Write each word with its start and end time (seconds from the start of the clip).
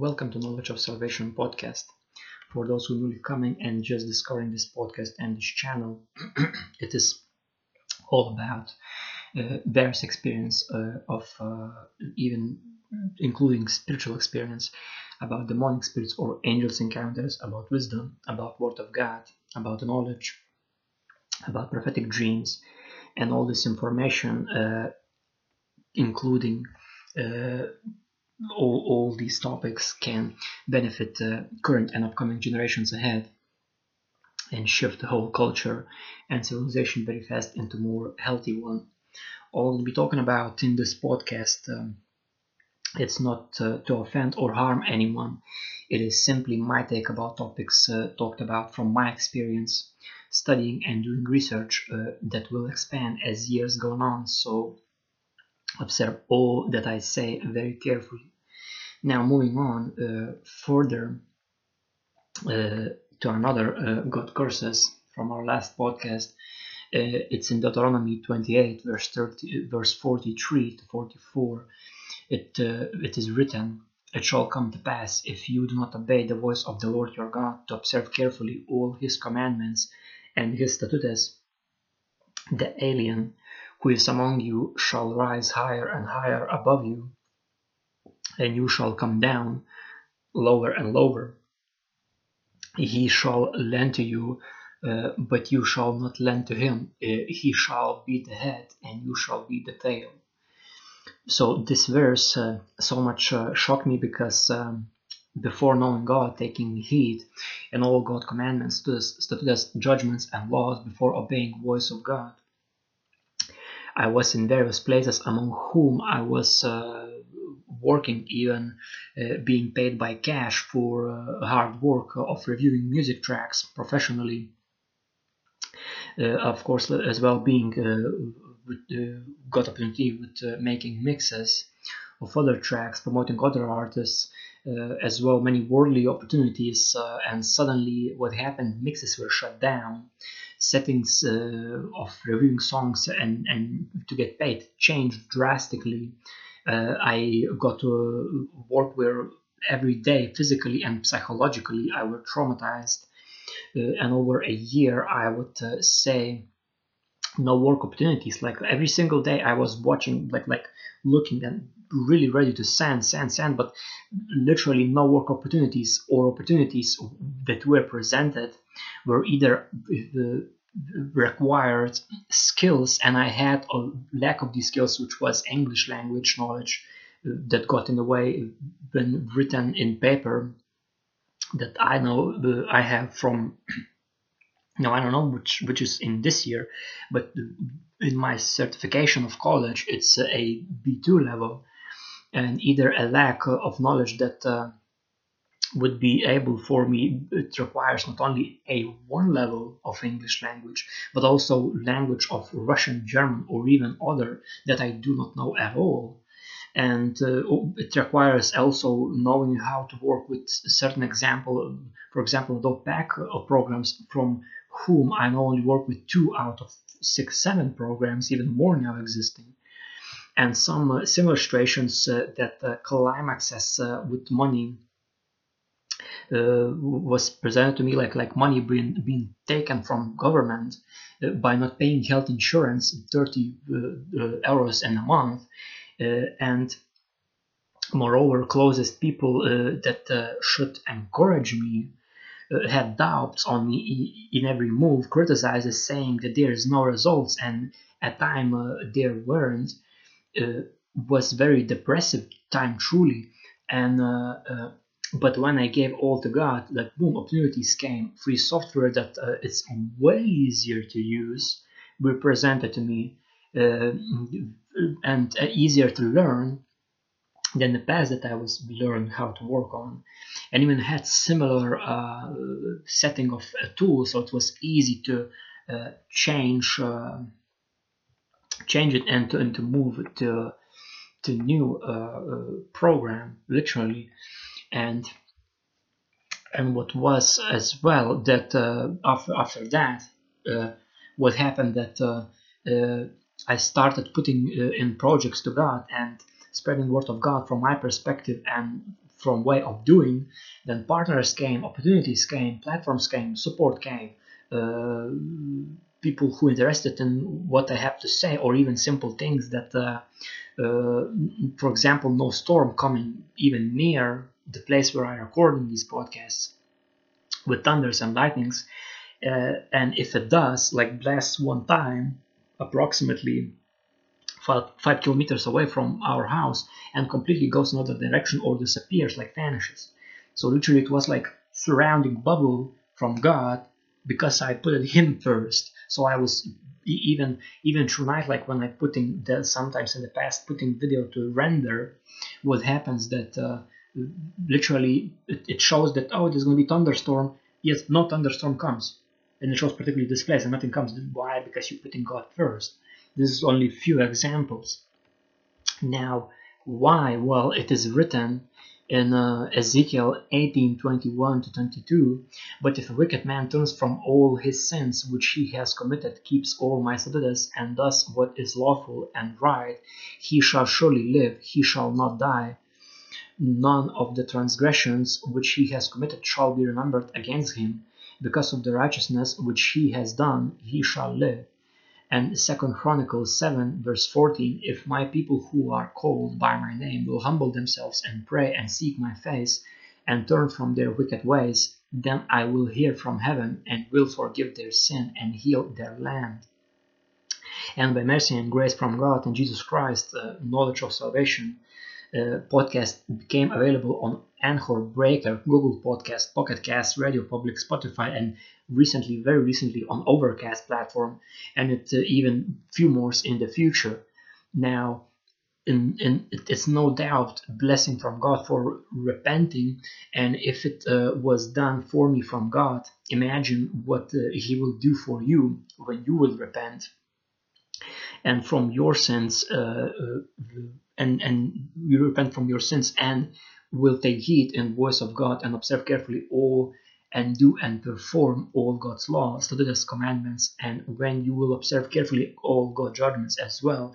Welcome 0.00 0.30
to 0.30 0.38
Knowledge 0.38 0.70
of 0.70 0.80
Salvation 0.80 1.34
podcast. 1.36 1.84
For 2.54 2.66
those 2.66 2.86
who 2.86 2.94
are 2.94 3.00
newly 3.00 3.20
coming 3.22 3.58
and 3.60 3.84
just 3.84 4.06
discovering 4.06 4.50
this 4.50 4.72
podcast 4.74 5.10
and 5.18 5.36
this 5.36 5.44
channel, 5.44 6.04
it 6.80 6.94
is 6.94 7.22
all 8.08 8.32
about 8.32 8.72
uh, 9.38 9.58
various 9.66 10.02
experience 10.02 10.66
uh, 10.72 11.00
of 11.06 11.30
uh, 11.38 11.68
even 12.16 12.58
including 13.18 13.68
spiritual 13.68 14.16
experience 14.16 14.70
about 15.20 15.48
demonic 15.48 15.84
spirits 15.84 16.14
or 16.16 16.40
angels 16.44 16.80
encounters, 16.80 17.38
about 17.42 17.70
wisdom, 17.70 18.16
about 18.26 18.58
word 18.58 18.78
of 18.78 18.90
God, 18.92 19.24
about 19.54 19.82
knowledge, 19.82 20.40
about 21.46 21.70
prophetic 21.70 22.08
dreams, 22.08 22.62
and 23.18 23.34
all 23.34 23.46
this 23.46 23.66
information, 23.66 24.48
uh, 24.48 24.92
including 25.94 26.64
uh, 27.18 27.64
all, 28.48 28.84
all 28.86 29.16
these 29.16 29.38
topics 29.38 29.92
can 29.92 30.34
benefit 30.66 31.20
uh, 31.20 31.42
current 31.62 31.90
and 31.92 32.04
upcoming 32.04 32.40
generations 32.40 32.92
ahead 32.92 33.28
and 34.52 34.68
shift 34.68 35.00
the 35.00 35.06
whole 35.06 35.30
culture 35.30 35.86
and 36.28 36.44
civilization 36.44 37.04
very 37.04 37.22
fast 37.22 37.56
into 37.56 37.76
more 37.76 38.14
healthy 38.18 38.58
one. 38.60 38.86
All 39.52 39.74
we'll 39.74 39.84
be 39.84 39.92
talking 39.92 40.18
about 40.18 40.62
in 40.62 40.76
this 40.76 40.98
podcast, 40.98 41.68
um, 41.68 41.98
it's 42.98 43.20
not 43.20 43.60
uh, 43.60 43.78
to 43.86 43.96
offend 43.96 44.34
or 44.38 44.54
harm 44.54 44.82
anyone. 44.86 45.42
It 45.88 46.00
is 46.00 46.24
simply 46.24 46.56
my 46.56 46.82
take 46.82 47.08
about 47.08 47.36
topics 47.36 47.88
uh, 47.88 48.12
talked 48.16 48.40
about 48.40 48.74
from 48.74 48.92
my 48.92 49.12
experience 49.12 49.92
studying 50.30 50.82
and 50.86 51.02
doing 51.04 51.24
research 51.24 51.88
uh, 51.92 52.12
that 52.22 52.50
will 52.50 52.66
expand 52.66 53.18
as 53.24 53.50
years 53.50 53.76
go 53.76 53.92
on. 53.92 54.26
So 54.26 54.78
observe 55.78 56.20
all 56.28 56.70
that 56.70 56.86
I 56.86 56.98
say 56.98 57.40
very 57.44 57.74
carefully 57.74 58.29
now, 59.02 59.22
moving 59.22 59.56
on 59.56 59.92
uh, 59.98 60.34
further 60.44 61.18
uh, 62.44 62.90
to 63.20 63.30
another 63.30 63.74
uh, 63.74 64.00
God 64.02 64.34
curses 64.34 64.94
from 65.14 65.32
our 65.32 65.44
last 65.44 65.78
podcast. 65.78 66.32
it's 66.92 67.50
in 67.50 67.60
Deuteronomy 67.60 68.20
28, 68.20 68.82
verse 68.84 69.08
30, 69.08 69.68
verse 69.68 69.94
43 69.94 70.76
to 70.76 70.84
44. 70.84 71.66
It 72.28 72.58
it 72.58 73.16
is 73.16 73.30
written, 73.30 73.82
"It 74.12 74.24
shall 74.24 74.46
come 74.46 74.70
to 74.72 74.78
pass 74.78 75.22
if 75.24 75.48
you 75.48 75.66
do 75.66 75.76
not 75.76 75.94
obey 75.94 76.26
the 76.26 76.34
voice 76.34 76.64
of 76.64 76.80
the 76.80 76.90
Lord 76.90 77.16
your 77.16 77.30
God 77.30 77.66
to 77.68 77.76
observe 77.76 78.12
carefully 78.12 78.64
all 78.68 78.92
His 79.00 79.16
commandments 79.16 79.90
and 80.36 80.58
His 80.58 80.74
statutes, 80.74 81.38
the 82.52 82.70
alien 82.84 83.34
who 83.80 83.88
is 83.90 84.08
among 84.08 84.40
you 84.40 84.74
shall 84.76 85.14
rise 85.14 85.50
higher 85.52 85.88
and 85.88 86.06
higher 86.06 86.44
above 86.46 86.84
you." 86.84 87.10
And 88.38 88.56
you 88.56 88.68
shall 88.68 88.94
come 88.94 89.20
down 89.20 89.64
lower 90.34 90.70
and 90.70 90.92
lower. 90.92 91.34
He 92.76 93.08
shall 93.08 93.50
lend 93.52 93.94
to 93.94 94.02
you, 94.02 94.40
uh, 94.86 95.10
but 95.18 95.50
you 95.52 95.64
shall 95.64 95.92
not 95.92 96.20
lend 96.20 96.46
to 96.48 96.54
him. 96.54 96.92
Uh, 97.02 97.26
he 97.28 97.52
shall 97.52 98.04
be 98.06 98.22
the 98.22 98.34
head, 98.34 98.68
and 98.82 99.02
you 99.02 99.14
shall 99.16 99.44
be 99.44 99.62
the 99.64 99.72
tail. 99.72 100.10
So 101.26 101.58
this 101.58 101.86
verse 101.86 102.36
uh, 102.36 102.60
so 102.78 103.00
much 103.00 103.32
uh, 103.32 103.54
shocked 103.54 103.86
me 103.86 103.96
because 103.96 104.50
um, 104.50 104.88
before 105.38 105.74
knowing 105.76 106.04
God, 106.04 106.38
taking 106.38 106.76
heed 106.76 107.22
and 107.72 107.84
all 107.84 108.00
God 108.00 108.26
commandments, 108.26 108.76
statutes, 108.78 109.70
judgments, 109.78 110.28
and 110.32 110.50
laws, 110.50 110.84
before 110.84 111.14
obeying 111.14 111.60
voice 111.62 111.90
of 111.90 112.02
God, 112.02 112.32
I 113.96 114.06
was 114.08 114.34
in 114.34 114.48
various 114.48 114.80
places 114.80 115.20
among 115.26 115.50
whom 115.50 116.00
I 116.00 116.22
was 116.22 116.64
uh, 116.64 117.19
working, 117.80 118.24
even 118.28 118.76
uh, 119.20 119.38
being 119.44 119.72
paid 119.72 119.98
by 119.98 120.14
cash 120.14 120.62
for 120.62 121.10
uh, 121.10 121.46
hard 121.46 121.80
work 121.82 122.16
of 122.16 122.46
reviewing 122.46 122.90
music 122.90 123.22
tracks 123.22 123.66
professionally. 123.74 124.50
Uh, 126.18 126.36
of 126.52 126.62
course, 126.64 126.90
as 126.90 127.20
well 127.20 127.38
being 127.38 127.70
got 129.50 129.68
opportunity 129.68 130.18
with 130.20 130.60
making 130.60 131.02
mixes 131.02 131.66
of 132.20 132.36
other 132.36 132.58
tracks, 132.58 133.00
promoting 133.00 133.38
other 133.42 133.68
artists, 133.68 134.30
uh, 134.66 134.94
as 135.02 135.22
well 135.22 135.40
many 135.40 135.62
worldly 135.62 136.06
opportunities. 136.06 136.94
Uh, 136.94 137.18
and 137.26 137.44
suddenly, 137.44 138.14
what 138.16 138.34
happened? 138.34 138.82
Mixes 138.82 139.18
were 139.18 139.30
shut 139.30 139.60
down. 139.60 140.10
Settings 140.58 141.24
uh, 141.26 141.80
of 141.96 142.18
reviewing 142.26 142.58
songs 142.58 143.08
and, 143.08 143.46
and 143.48 143.88
to 144.08 144.14
get 144.14 144.38
paid 144.38 144.66
changed 144.78 145.30
drastically. 145.30 146.12
Uh, 146.70 146.94
I 147.00 147.44
got 147.58 147.80
to 147.80 148.48
work 148.68 148.96
where 148.96 149.28
every 149.68 149.96
day, 149.96 150.32
physically 150.36 150.82
and 150.82 151.06
psychologically, 151.06 151.88
I 151.94 152.04
was 152.04 152.20
traumatized. 152.32 153.06
Uh, 153.76 153.94
and 154.00 154.12
over 154.12 154.42
a 154.42 154.50
year, 154.50 155.06
I 155.06 155.28
would 155.28 155.56
uh, 155.62 155.82
say 155.82 156.44
no 157.38 157.58
work 157.58 157.84
opportunities. 157.84 158.42
Like 158.42 158.62
every 158.62 158.88
single 158.88 159.22
day, 159.22 159.40
I 159.42 159.54
was 159.54 159.76
watching, 159.76 160.28
like 160.28 160.46
like 160.46 160.66
looking 161.04 161.44
and 161.44 161.68
really 162.08 162.28
ready 162.28 162.52
to 162.52 162.64
send, 162.64 163.04
send, 163.04 163.32
send, 163.32 163.56
but 163.56 163.72
literally 164.30 164.84
no 164.84 165.06
work 165.06 165.30
opportunities 165.30 166.04
or 166.08 166.32
opportunities 166.32 166.98
that 167.46 167.66
were 167.66 167.82
presented 167.82 168.54
were 169.06 169.24
either 169.24 169.68
uh, 169.92 170.40
required 171.14 171.98
skills 172.30 172.98
and 173.02 173.16
i 173.16 173.28
had 173.28 173.66
a 173.72 173.90
lack 174.12 174.40
of 174.42 174.52
these 174.52 174.68
skills 174.68 175.00
which 175.00 175.20
was 175.20 175.42
english 175.50 175.88
language 175.88 176.36
knowledge 176.38 176.84
uh, 177.26 177.30
that 177.48 177.66
got 177.66 177.88
in 177.88 177.96
the 177.96 178.04
way 178.04 178.48
when 178.92 179.28
written 179.34 179.74
in 179.74 179.96
paper 179.96 180.54
that 181.54 181.76
i 181.80 181.98
know 181.98 182.32
uh, 182.44 182.70
i 182.70 182.80
have 182.80 183.14
from 183.14 183.58
now 184.78 184.94
i 184.94 185.00
don't 185.00 185.12
know 185.12 185.26
which 185.26 185.62
which 185.66 185.82
is 185.82 185.98
in 186.00 186.22
this 186.22 186.46
year 186.46 186.68
but 187.10 187.32
in 188.00 188.16
my 188.16 188.36
certification 188.36 189.24
of 189.24 189.38
college 189.40 189.86
it's 189.88 190.18
a 190.18 190.62
b2 190.86 191.24
level 191.24 191.64
and 192.32 192.60
either 192.62 192.92
a 192.92 193.06
lack 193.06 193.46
of 193.46 193.80
knowledge 193.80 194.18
that 194.18 194.46
uh, 194.46 194.70
would 195.74 196.00
be 196.00 196.24
able 196.24 196.58
for 196.58 196.88
me 196.88 197.20
it 197.30 197.58
requires 197.58 198.06
not 198.06 198.20
only 198.20 198.60
a 198.68 198.82
one 199.06 199.32
level 199.32 199.80
of 199.84 200.02
english 200.02 200.42
language 200.42 200.88
but 201.14 201.24
also 201.24 201.72
language 201.84 202.26
of 202.30 202.48
russian 202.52 203.02
german 203.06 203.44
or 203.48 203.68
even 203.68 203.96
other 204.06 204.42
that 204.66 204.80
i 204.80 204.90
do 204.90 205.16
not 205.16 205.36
know 205.36 205.56
at 205.56 205.76
all. 205.76 206.20
And 206.72 207.20
uh, 207.20 207.42
it 207.76 207.96
requires 207.96 208.54
also 208.54 209.10
knowing 209.12 209.56
how 209.56 209.88
to 209.90 209.96
work 210.00 210.28
with 210.28 210.44
certain 210.46 211.02
example 211.02 211.78
for 212.12 212.22
example 212.22 212.60
the 212.60 212.74
pack 212.88 213.10
of 213.18 213.48
programs 213.48 214.00
from 214.12 214.42
whom 214.86 215.12
i 215.12 215.26
only 215.34 215.62
work 215.62 215.88
with 215.88 216.06
two 216.06 216.32
out 216.36 216.60
of 216.60 216.72
six 217.00 217.42
seven 217.42 217.74
programs 217.74 218.30
even 218.30 218.56
more 218.56 218.76
now 218.76 219.00
existing 219.00 219.52
and 220.36 220.56
some 220.56 220.90
uh, 220.90 221.04
similar 221.04 221.36
situations 221.36 222.08
uh, 222.08 222.26
that 222.36 222.54
uh, 222.62 222.76
climax 222.84 223.50
has 223.50 223.80
uh, 223.80 224.04
with 224.08 224.30
money 224.30 224.78
uh, 226.32 226.70
was 226.80 227.30
presented 227.30 227.76
to 227.76 227.82
me 227.82 227.92
like 227.92 228.14
like 228.14 228.36
money 228.36 228.60
being 228.60 228.94
being 229.04 229.34
taken 229.46 229.82
from 229.82 230.16
government 230.16 230.76
uh, 231.22 231.30
by 231.30 231.56
not 231.56 231.78
paying 231.78 232.02
health 232.02 232.28
insurance 232.28 232.94
30 233.12 233.54
uh, 233.68 233.74
euros 234.48 234.84
in 234.84 234.96
a 234.96 235.02
month 235.02 235.42
and 236.40 236.76
moreover 237.92 238.46
closest 238.46 239.00
people 239.00 239.42
that 239.84 240.38
should 240.40 240.78
encourage 240.88 241.52
me 241.54 241.90
uh, 242.52 242.66
had 242.68 242.96
doubts 242.96 243.46
on 243.46 243.68
me 243.68 244.28
in 244.32 244.44
every 244.44 244.70
move, 244.70 245.08
criticizes, 245.08 245.86
saying 245.86 246.18
that 246.22 246.34
there 246.34 246.50
is 246.50 246.66
no 246.66 246.82
results, 246.82 247.36
and 247.40 247.72
at 248.02 248.18
time 248.18 248.52
uh, 248.54 248.74
there 248.92 249.14
weren't, 249.14 249.72
uh, 250.40 250.62
was 251.08 251.32
very 251.32 251.62
depressive 251.62 252.28
time 252.50 252.76
truly. 252.76 253.28
And 253.68 254.00
but 255.12 255.38
when 255.38 255.58
I 255.58 255.66
gave 255.66 255.92
all 255.94 256.20
to 256.22 256.28
God, 256.28 256.66
like 256.70 256.94
boom, 256.96 257.16
opportunities 257.16 257.74
came. 257.74 258.12
Free 258.22 258.36
software 258.36 258.92
that 258.92 259.18
uh, 259.18 259.32
it's 259.42 259.64
way 259.98 260.22
easier 260.22 260.82
to 260.82 260.98
use 260.98 261.62
were 262.00 262.14
presented 262.14 262.72
to 262.74 262.80
me 262.80 263.18
uh, 263.56 263.92
and 265.02 265.36
uh, 265.40 265.46
easier 265.50 265.90
to 265.90 266.02
learn 266.02 266.60
than 267.54 267.72
the 267.72 267.80
past 267.80 268.10
that 268.10 268.24
I 268.24 268.34
was 268.34 268.64
learned 268.70 269.10
how 269.10 269.32
to 269.32 269.44
work 269.44 269.74
on. 269.74 270.04
And 270.52 270.62
even 270.62 270.78
had 270.78 271.06
similar 271.06 271.80
uh, 271.80 272.32
setting 272.86 273.32
of 273.32 273.42
a 273.62 273.68
tool, 273.76 274.06
so 274.06 274.20
it 274.20 274.32
was 274.32 274.56
easy 274.62 275.02
to 275.06 275.28
uh, 275.68 275.90
change 276.08 276.78
uh, 276.80 277.18
change 278.66 278.94
it 278.94 279.02
and 279.08 279.30
to, 279.30 279.38
and 279.38 279.54
to 279.56 279.62
move 279.62 279.98
it 279.98 280.16
to 280.16 280.52
to 281.22 281.32
new 281.32 281.80
program 282.72 283.38
literally 283.48 284.10
and 284.72 285.04
and 286.52 286.74
what 286.74 286.94
was 286.94 287.40
as 287.50 287.82
well 287.82 288.18
that 288.18 288.54
uh, 288.54 288.88
after 289.04 289.34
after 289.36 289.66
that 289.68 290.02
uh, 290.50 290.70
what 291.16 291.34
happened 291.34 291.74
that 291.74 292.00
uh, 292.00 292.24
I 293.48 293.56
started 293.56 294.12
putting 294.14 294.48
in 294.48 294.96
projects 294.96 295.42
to 295.42 295.50
God 295.50 295.84
and 295.90 296.20
spreading 296.52 296.88
word 296.88 297.08
of 297.08 297.20
God 297.20 297.48
from 297.48 297.60
my 297.60 297.74
perspective 297.74 298.42
and 298.46 298.94
from 299.20 299.44
way 299.44 299.62
of 299.62 299.84
doing, 299.84 300.28
then 300.64 300.84
partners 300.84 301.34
came, 301.34 301.64
opportunities 301.64 302.26
came, 302.26 302.58
platforms 302.58 303.06
came, 303.06 303.36
support 303.36 303.82
came, 303.82 304.10
uh, 304.50 305.08
people 306.00 306.34
who 306.34 306.48
interested 306.48 306.98
in 307.00 307.48
what 307.48 307.70
I 307.70 307.76
have 307.76 308.00
to 308.00 308.08
say, 308.08 308.38
or 308.38 308.54
even 308.54 308.76
simple 308.76 309.12
things 309.12 309.50
that, 309.50 309.74
uh, 309.74 310.00
uh, 310.62 311.04
for 311.58 311.70
example, 311.70 312.10
no 312.10 312.30
storm 312.30 312.76
coming 312.76 313.24
even 313.36 313.76
near 313.76 314.30
the 314.50 314.60
place 314.60 314.94
where 314.94 315.06
I 315.06 315.16
record 315.16 315.68
these 315.68 315.88
podcasts 315.88 316.52
with 317.46 317.64
thunders 317.64 318.00
and 318.00 318.14
lightnings. 318.14 318.66
Uh, 319.24 319.52
and 319.72 319.98
if 319.98 320.14
it 320.14 320.28
does, 320.28 320.72
like 320.72 321.00
blast 321.00 321.40
one 321.40 321.66
time, 321.66 322.20
approximately 322.58 323.52
five, 324.40 324.70
five 324.78 325.00
kilometers 325.00 325.46
away 325.46 325.66
from 325.66 326.02
our 326.02 326.26
house, 326.26 326.66
and 326.94 327.08
completely 327.10 327.48
goes 327.48 327.72
another 327.72 327.98
direction 327.98 328.40
or 328.40 328.58
disappears, 328.58 329.16
like 329.16 329.34
vanishes. 329.34 329.92
So 330.34 330.48
literally, 330.48 330.82
it 330.82 330.90
was 330.90 331.08
like 331.08 331.26
surrounding 331.52 332.14
bubble 332.14 332.74
from 332.94 333.16
God 333.16 333.64
because 334.06 334.40
I 334.40 334.54
put 334.54 334.86
Him 334.86 335.20
first. 335.20 335.72
So 335.88 336.06
I 336.06 336.16
was 336.16 336.48
even 336.84 337.38
even 337.62 337.86
tonight, 337.86 338.28
like 338.28 338.48
when 338.48 338.62
I 338.62 338.68
putting 338.68 339.22
the 339.24 339.44
sometimes 339.44 339.96
in 339.96 340.02
the 340.02 340.08
past 340.08 340.46
putting 340.46 340.78
video 340.78 341.04
to 341.08 341.32
render, 341.32 341.96
what 342.42 342.62
happens 342.62 343.08
that 343.10 343.36
uh, 343.36 343.62
literally 344.48 345.12
it, 345.26 345.44
it 345.48 345.60
shows 345.60 345.94
that 345.94 346.08
oh 346.12 346.28
there's 346.28 346.44
going 346.44 346.56
to 346.56 346.62
be 346.62 346.68
thunderstorm. 346.68 347.36
Yes, 347.62 347.88
no 347.88 348.08
thunderstorm 348.08 348.58
comes, 348.58 348.98
and 349.40 349.52
it 349.52 349.56
shows 349.56 349.72
particularly 349.72 350.08
this 350.08 350.22
place, 350.22 350.42
and 350.42 350.52
nothing 350.52 350.70
comes. 350.70 350.92
Why? 351.12 351.40
Because 351.40 351.70
you're 351.70 351.80
putting 351.80 352.04
God 352.04 352.24
first. 352.36 352.74
This 353.16 353.30
is 353.30 353.44
only 353.44 353.68
few 353.68 354.00
examples. 354.00 354.82
Now, 355.82 356.30
why? 356.64 357.16
Well, 357.16 357.50
it 357.52 357.70
is 357.70 357.90
written 357.90 358.48
in 358.88 359.12
uh, 359.12 359.48
Ezekiel 359.54 360.22
18:21 360.32 361.42
to 361.44 361.52
22, 361.52 362.24
but 362.60 362.78
if 362.78 362.90
a 362.90 362.92
wicked 362.92 363.24
man 363.24 363.48
turns 363.48 363.76
from 363.76 364.00
all 364.04 364.36
his 364.36 364.68
sins 364.68 365.06
which 365.06 365.28
he 365.28 365.52
has 365.52 365.74
committed, 365.74 366.24
keeps 366.24 366.58
all 366.58 366.82
my 366.82 366.96
statutes, 366.96 367.50
and 367.56 367.76
does 367.76 368.08
what 368.14 368.34
is 368.36 368.56
lawful 368.56 369.10
and 369.14 369.40
right, 369.40 369.78
he 370.18 370.40
shall 370.40 370.66
surely 370.66 371.12
live, 371.12 371.38
he 371.40 371.62
shall 371.62 371.92
not 371.92 372.18
die. 372.18 372.56
None 373.40 373.90
of 373.90 374.14
the 374.14 374.24
transgressions 374.24 375.20
which 375.26 375.54
he 375.54 375.66
has 375.68 375.88
committed 375.88 376.24
shall 376.24 376.54
be 376.54 376.64
remembered 376.64 377.10
against 377.14 377.56
him. 377.56 377.86
Because 378.22 378.52
of 378.52 378.62
the 378.62 378.72
righteousness 378.72 379.38
which 379.38 379.62
he 379.74 379.90
has 379.90 380.12
done, 380.12 380.58
he 380.62 380.82
shall 380.82 381.12
live 381.12 381.46
and 382.10 382.36
second 382.36 382.74
chronicles 382.74 383.38
7 383.38 383.80
verse 383.82 384.06
14 384.06 384.60
if 384.64 384.86
my 384.86 385.04
people 385.04 385.48
who 385.52 385.72
are 385.72 385.92
called 385.94 386.38
by 386.38 386.58
my 386.58 386.76
name 386.76 387.06
will 387.06 387.20
humble 387.20 387.52
themselves 387.52 388.02
and 388.04 388.26
pray 388.26 388.52
and 388.52 388.70
seek 388.70 388.98
my 388.98 389.14
face 389.14 389.62
and 390.08 390.26
turn 390.26 390.48
from 390.48 390.74
their 390.74 390.90
wicked 390.90 391.24
ways 391.24 391.76
then 391.92 392.22
i 392.28 392.44
will 392.44 392.66
hear 392.66 392.94
from 392.94 393.20
heaven 393.20 393.62
and 393.66 393.86
will 393.92 394.06
forgive 394.06 394.56
their 394.56 394.72
sin 394.72 395.14
and 395.20 395.36
heal 395.36 395.62
their 395.76 395.96
land 396.00 396.40
and 397.76 397.94
by 397.94 398.02
mercy 398.02 398.36
and 398.36 398.50
grace 398.50 398.74
from 398.74 398.98
god 398.98 399.24
and 399.24 399.36
jesus 399.36 399.62
christ 399.62 400.12
uh, 400.14 400.34
knowledge 400.42 400.82
of 400.82 400.92
salvation 400.92 401.56
uh, 402.14 402.40
podcast 402.50 403.00
became 403.18 403.52
available 403.52 404.00
on 404.02 404.22
Anchor, 404.42 404.80
Breaker, 404.80 405.40
Google 405.48 405.80
Podcast, 405.84 406.34
Pocket 406.34 406.62
Cast, 406.62 406.96
Radio 406.96 407.22
Public, 407.22 407.56
Spotify, 407.56 408.16
and 408.16 408.36
recently, 408.68 409.22
very 409.22 409.42
recently, 409.42 409.84
on 409.88 410.04
Overcast 410.06 410.66
platform, 410.66 411.20
and 411.56 411.70
it 411.70 411.90
uh, 411.92 411.98
even 412.06 412.60
few 412.72 412.88
more 412.88 413.12
in 413.24 413.38
the 413.38 413.48
future. 413.48 414.02
Now, 414.54 415.06
in, 415.66 415.96
in, 416.00 416.26
it's 416.32 416.66
no 416.66 416.94
doubt 416.94 417.42
a 417.48 417.52
blessing 417.52 417.98
from 417.98 418.18
God 418.20 418.46
for 418.46 418.80
repenting, 418.92 419.82
and 420.14 420.36
if 420.36 420.64
it 420.64 420.84
uh, 420.88 421.12
was 421.16 421.52
done 421.52 421.82
for 421.82 422.08
me 422.08 422.22
from 422.22 422.50
God, 422.50 422.82
imagine 423.10 423.82
what 423.84 424.12
uh, 424.14 424.30
He 424.32 424.58
will 424.60 424.78
do 424.78 424.94
for 424.94 425.22
you 425.22 425.62
when 425.76 426.04
you 426.06 426.16
will 426.16 426.36
repent. 426.36 426.88
And 428.24 428.44
from 428.44 428.70
your 428.70 428.94
sins, 428.94 429.44
uh, 429.50 429.56
uh, 429.56 430.20
and 431.00 431.22
and 431.22 431.68
you 431.74 432.04
repent 432.04 432.34
from 432.34 432.48
your 432.48 432.60
sins 432.60 432.94
and 432.98 433.34
will 433.72 433.98
take 433.98 434.18
heed 434.18 434.54
in 434.54 434.76
voice 434.76 435.00
of 435.00 435.14
God 435.14 435.42
and 435.44 435.54
observe 435.54 435.84
carefully 435.86 436.26
all 436.30 436.72
and 437.12 437.36
do 437.36 437.56
and 437.60 437.82
perform 437.82 438.50
all 438.54 438.76
God's 438.76 439.08
laws, 439.08 439.46
statutes, 439.46 439.84
commandments, 439.84 440.54
and 440.60 440.84
when 440.86 441.24
you 441.24 441.34
will 441.34 441.54
observe 441.54 441.90
carefully 441.90 442.34
all 442.42 442.72
God's 442.72 442.98
judgments 442.98 443.38
as 443.40 443.60
well, 443.62 443.94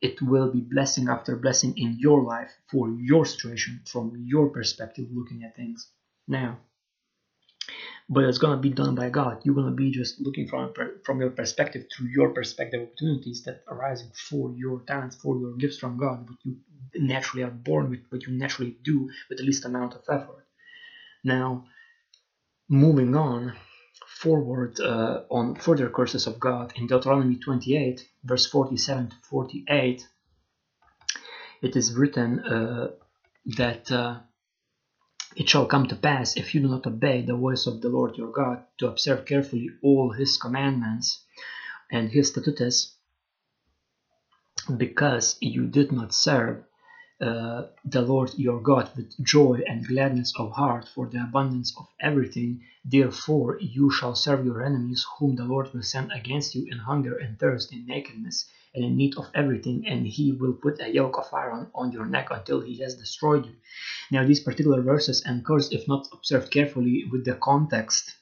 it 0.00 0.22
will 0.22 0.50
be 0.50 0.60
blessing 0.60 1.08
after 1.08 1.36
blessing 1.36 1.76
in 1.76 1.98
your 1.98 2.22
life 2.22 2.50
for 2.70 2.88
your 2.98 3.26
situation 3.26 3.82
from 3.86 4.24
your 4.24 4.48
perspective 4.48 5.06
looking 5.12 5.42
at 5.44 5.56
things. 5.56 5.90
Now, 6.26 6.60
but 8.12 8.24
it's 8.24 8.38
gonna 8.38 8.60
be 8.60 8.70
done 8.70 8.96
by 8.96 9.08
God. 9.08 9.40
You're 9.44 9.54
gonna 9.54 9.70
be 9.70 9.92
just 9.92 10.20
looking 10.20 10.48
from 10.48 10.74
from 11.04 11.20
your 11.20 11.30
perspective 11.30 11.84
through 11.90 12.08
your 12.08 12.30
perspective 12.30 12.82
opportunities 12.82 13.44
that 13.44 13.62
arising 13.68 14.10
for 14.28 14.52
your 14.56 14.80
talents, 14.80 15.14
for 15.16 15.38
your 15.38 15.54
gifts 15.54 15.78
from 15.78 15.96
God, 15.96 16.28
what 16.28 16.38
you 16.44 16.56
naturally 16.96 17.44
are 17.44 17.52
born 17.52 17.88
with, 17.88 18.00
what 18.08 18.26
you 18.26 18.36
naturally 18.36 18.76
do 18.82 19.08
with 19.28 19.38
the 19.38 19.44
least 19.44 19.64
amount 19.64 19.94
of 19.94 20.02
effort. 20.10 20.44
Now, 21.22 21.66
moving 22.68 23.14
on 23.14 23.54
forward 24.08 24.80
uh, 24.80 25.22
on 25.30 25.54
further 25.54 25.88
curses 25.88 26.26
of 26.26 26.40
God 26.40 26.72
in 26.74 26.88
Deuteronomy 26.88 27.36
28, 27.36 28.08
verse 28.24 28.46
47 28.46 29.10
to 29.10 29.16
48, 29.22 30.06
it 31.62 31.76
is 31.76 31.94
written 31.94 32.40
uh, 32.40 32.88
that. 33.56 33.92
Uh, 33.92 34.18
it 35.36 35.48
shall 35.48 35.66
come 35.66 35.86
to 35.86 35.96
pass, 35.96 36.36
if 36.36 36.54
you 36.54 36.60
do 36.60 36.68
not 36.68 36.86
obey 36.86 37.22
the 37.22 37.36
voice 37.36 37.66
of 37.66 37.80
the 37.80 37.88
Lord 37.88 38.16
your 38.16 38.32
God, 38.32 38.64
to 38.78 38.88
observe 38.88 39.26
carefully 39.26 39.70
all 39.82 40.10
his 40.10 40.36
commandments 40.36 41.24
and 41.90 42.10
his 42.10 42.28
statutes, 42.28 42.94
because 44.76 45.36
you 45.40 45.66
did 45.66 45.92
not 45.92 46.12
serve 46.12 46.64
uh, 47.20 47.66
the 47.84 48.02
Lord 48.02 48.32
your 48.36 48.60
God 48.60 48.90
with 48.96 49.12
joy 49.22 49.60
and 49.66 49.86
gladness 49.86 50.32
of 50.38 50.52
heart 50.52 50.88
for 50.94 51.06
the 51.06 51.22
abundance 51.22 51.74
of 51.78 51.86
everything. 52.00 52.62
Therefore, 52.84 53.58
you 53.60 53.90
shall 53.90 54.14
serve 54.14 54.44
your 54.44 54.64
enemies, 54.64 55.06
whom 55.18 55.36
the 55.36 55.44
Lord 55.44 55.72
will 55.72 55.82
send 55.82 56.12
against 56.12 56.54
you 56.54 56.66
in 56.70 56.78
hunger 56.78 57.16
and 57.16 57.38
thirst, 57.38 57.72
in 57.72 57.86
nakedness 57.86 58.46
and 58.74 58.84
in 58.84 58.96
need 58.96 59.16
of 59.16 59.30
everything, 59.34 59.84
and 59.86 60.06
he 60.06 60.32
will 60.32 60.52
put 60.52 60.80
a 60.80 60.88
yoke 60.88 61.18
of 61.18 61.32
iron 61.32 61.68
on 61.74 61.92
your 61.92 62.06
neck 62.06 62.28
until 62.30 62.60
he 62.60 62.78
has 62.78 62.94
destroyed 62.94 63.46
you. 63.46 63.54
Now, 64.10 64.24
these 64.24 64.40
particular 64.40 64.80
verses 64.80 65.22
and 65.24 65.44
curse, 65.44 65.72
if 65.72 65.88
not 65.88 66.06
observed 66.12 66.50
carefully 66.50 67.04
with 67.10 67.24
the 67.24 67.34
context, 67.34 68.14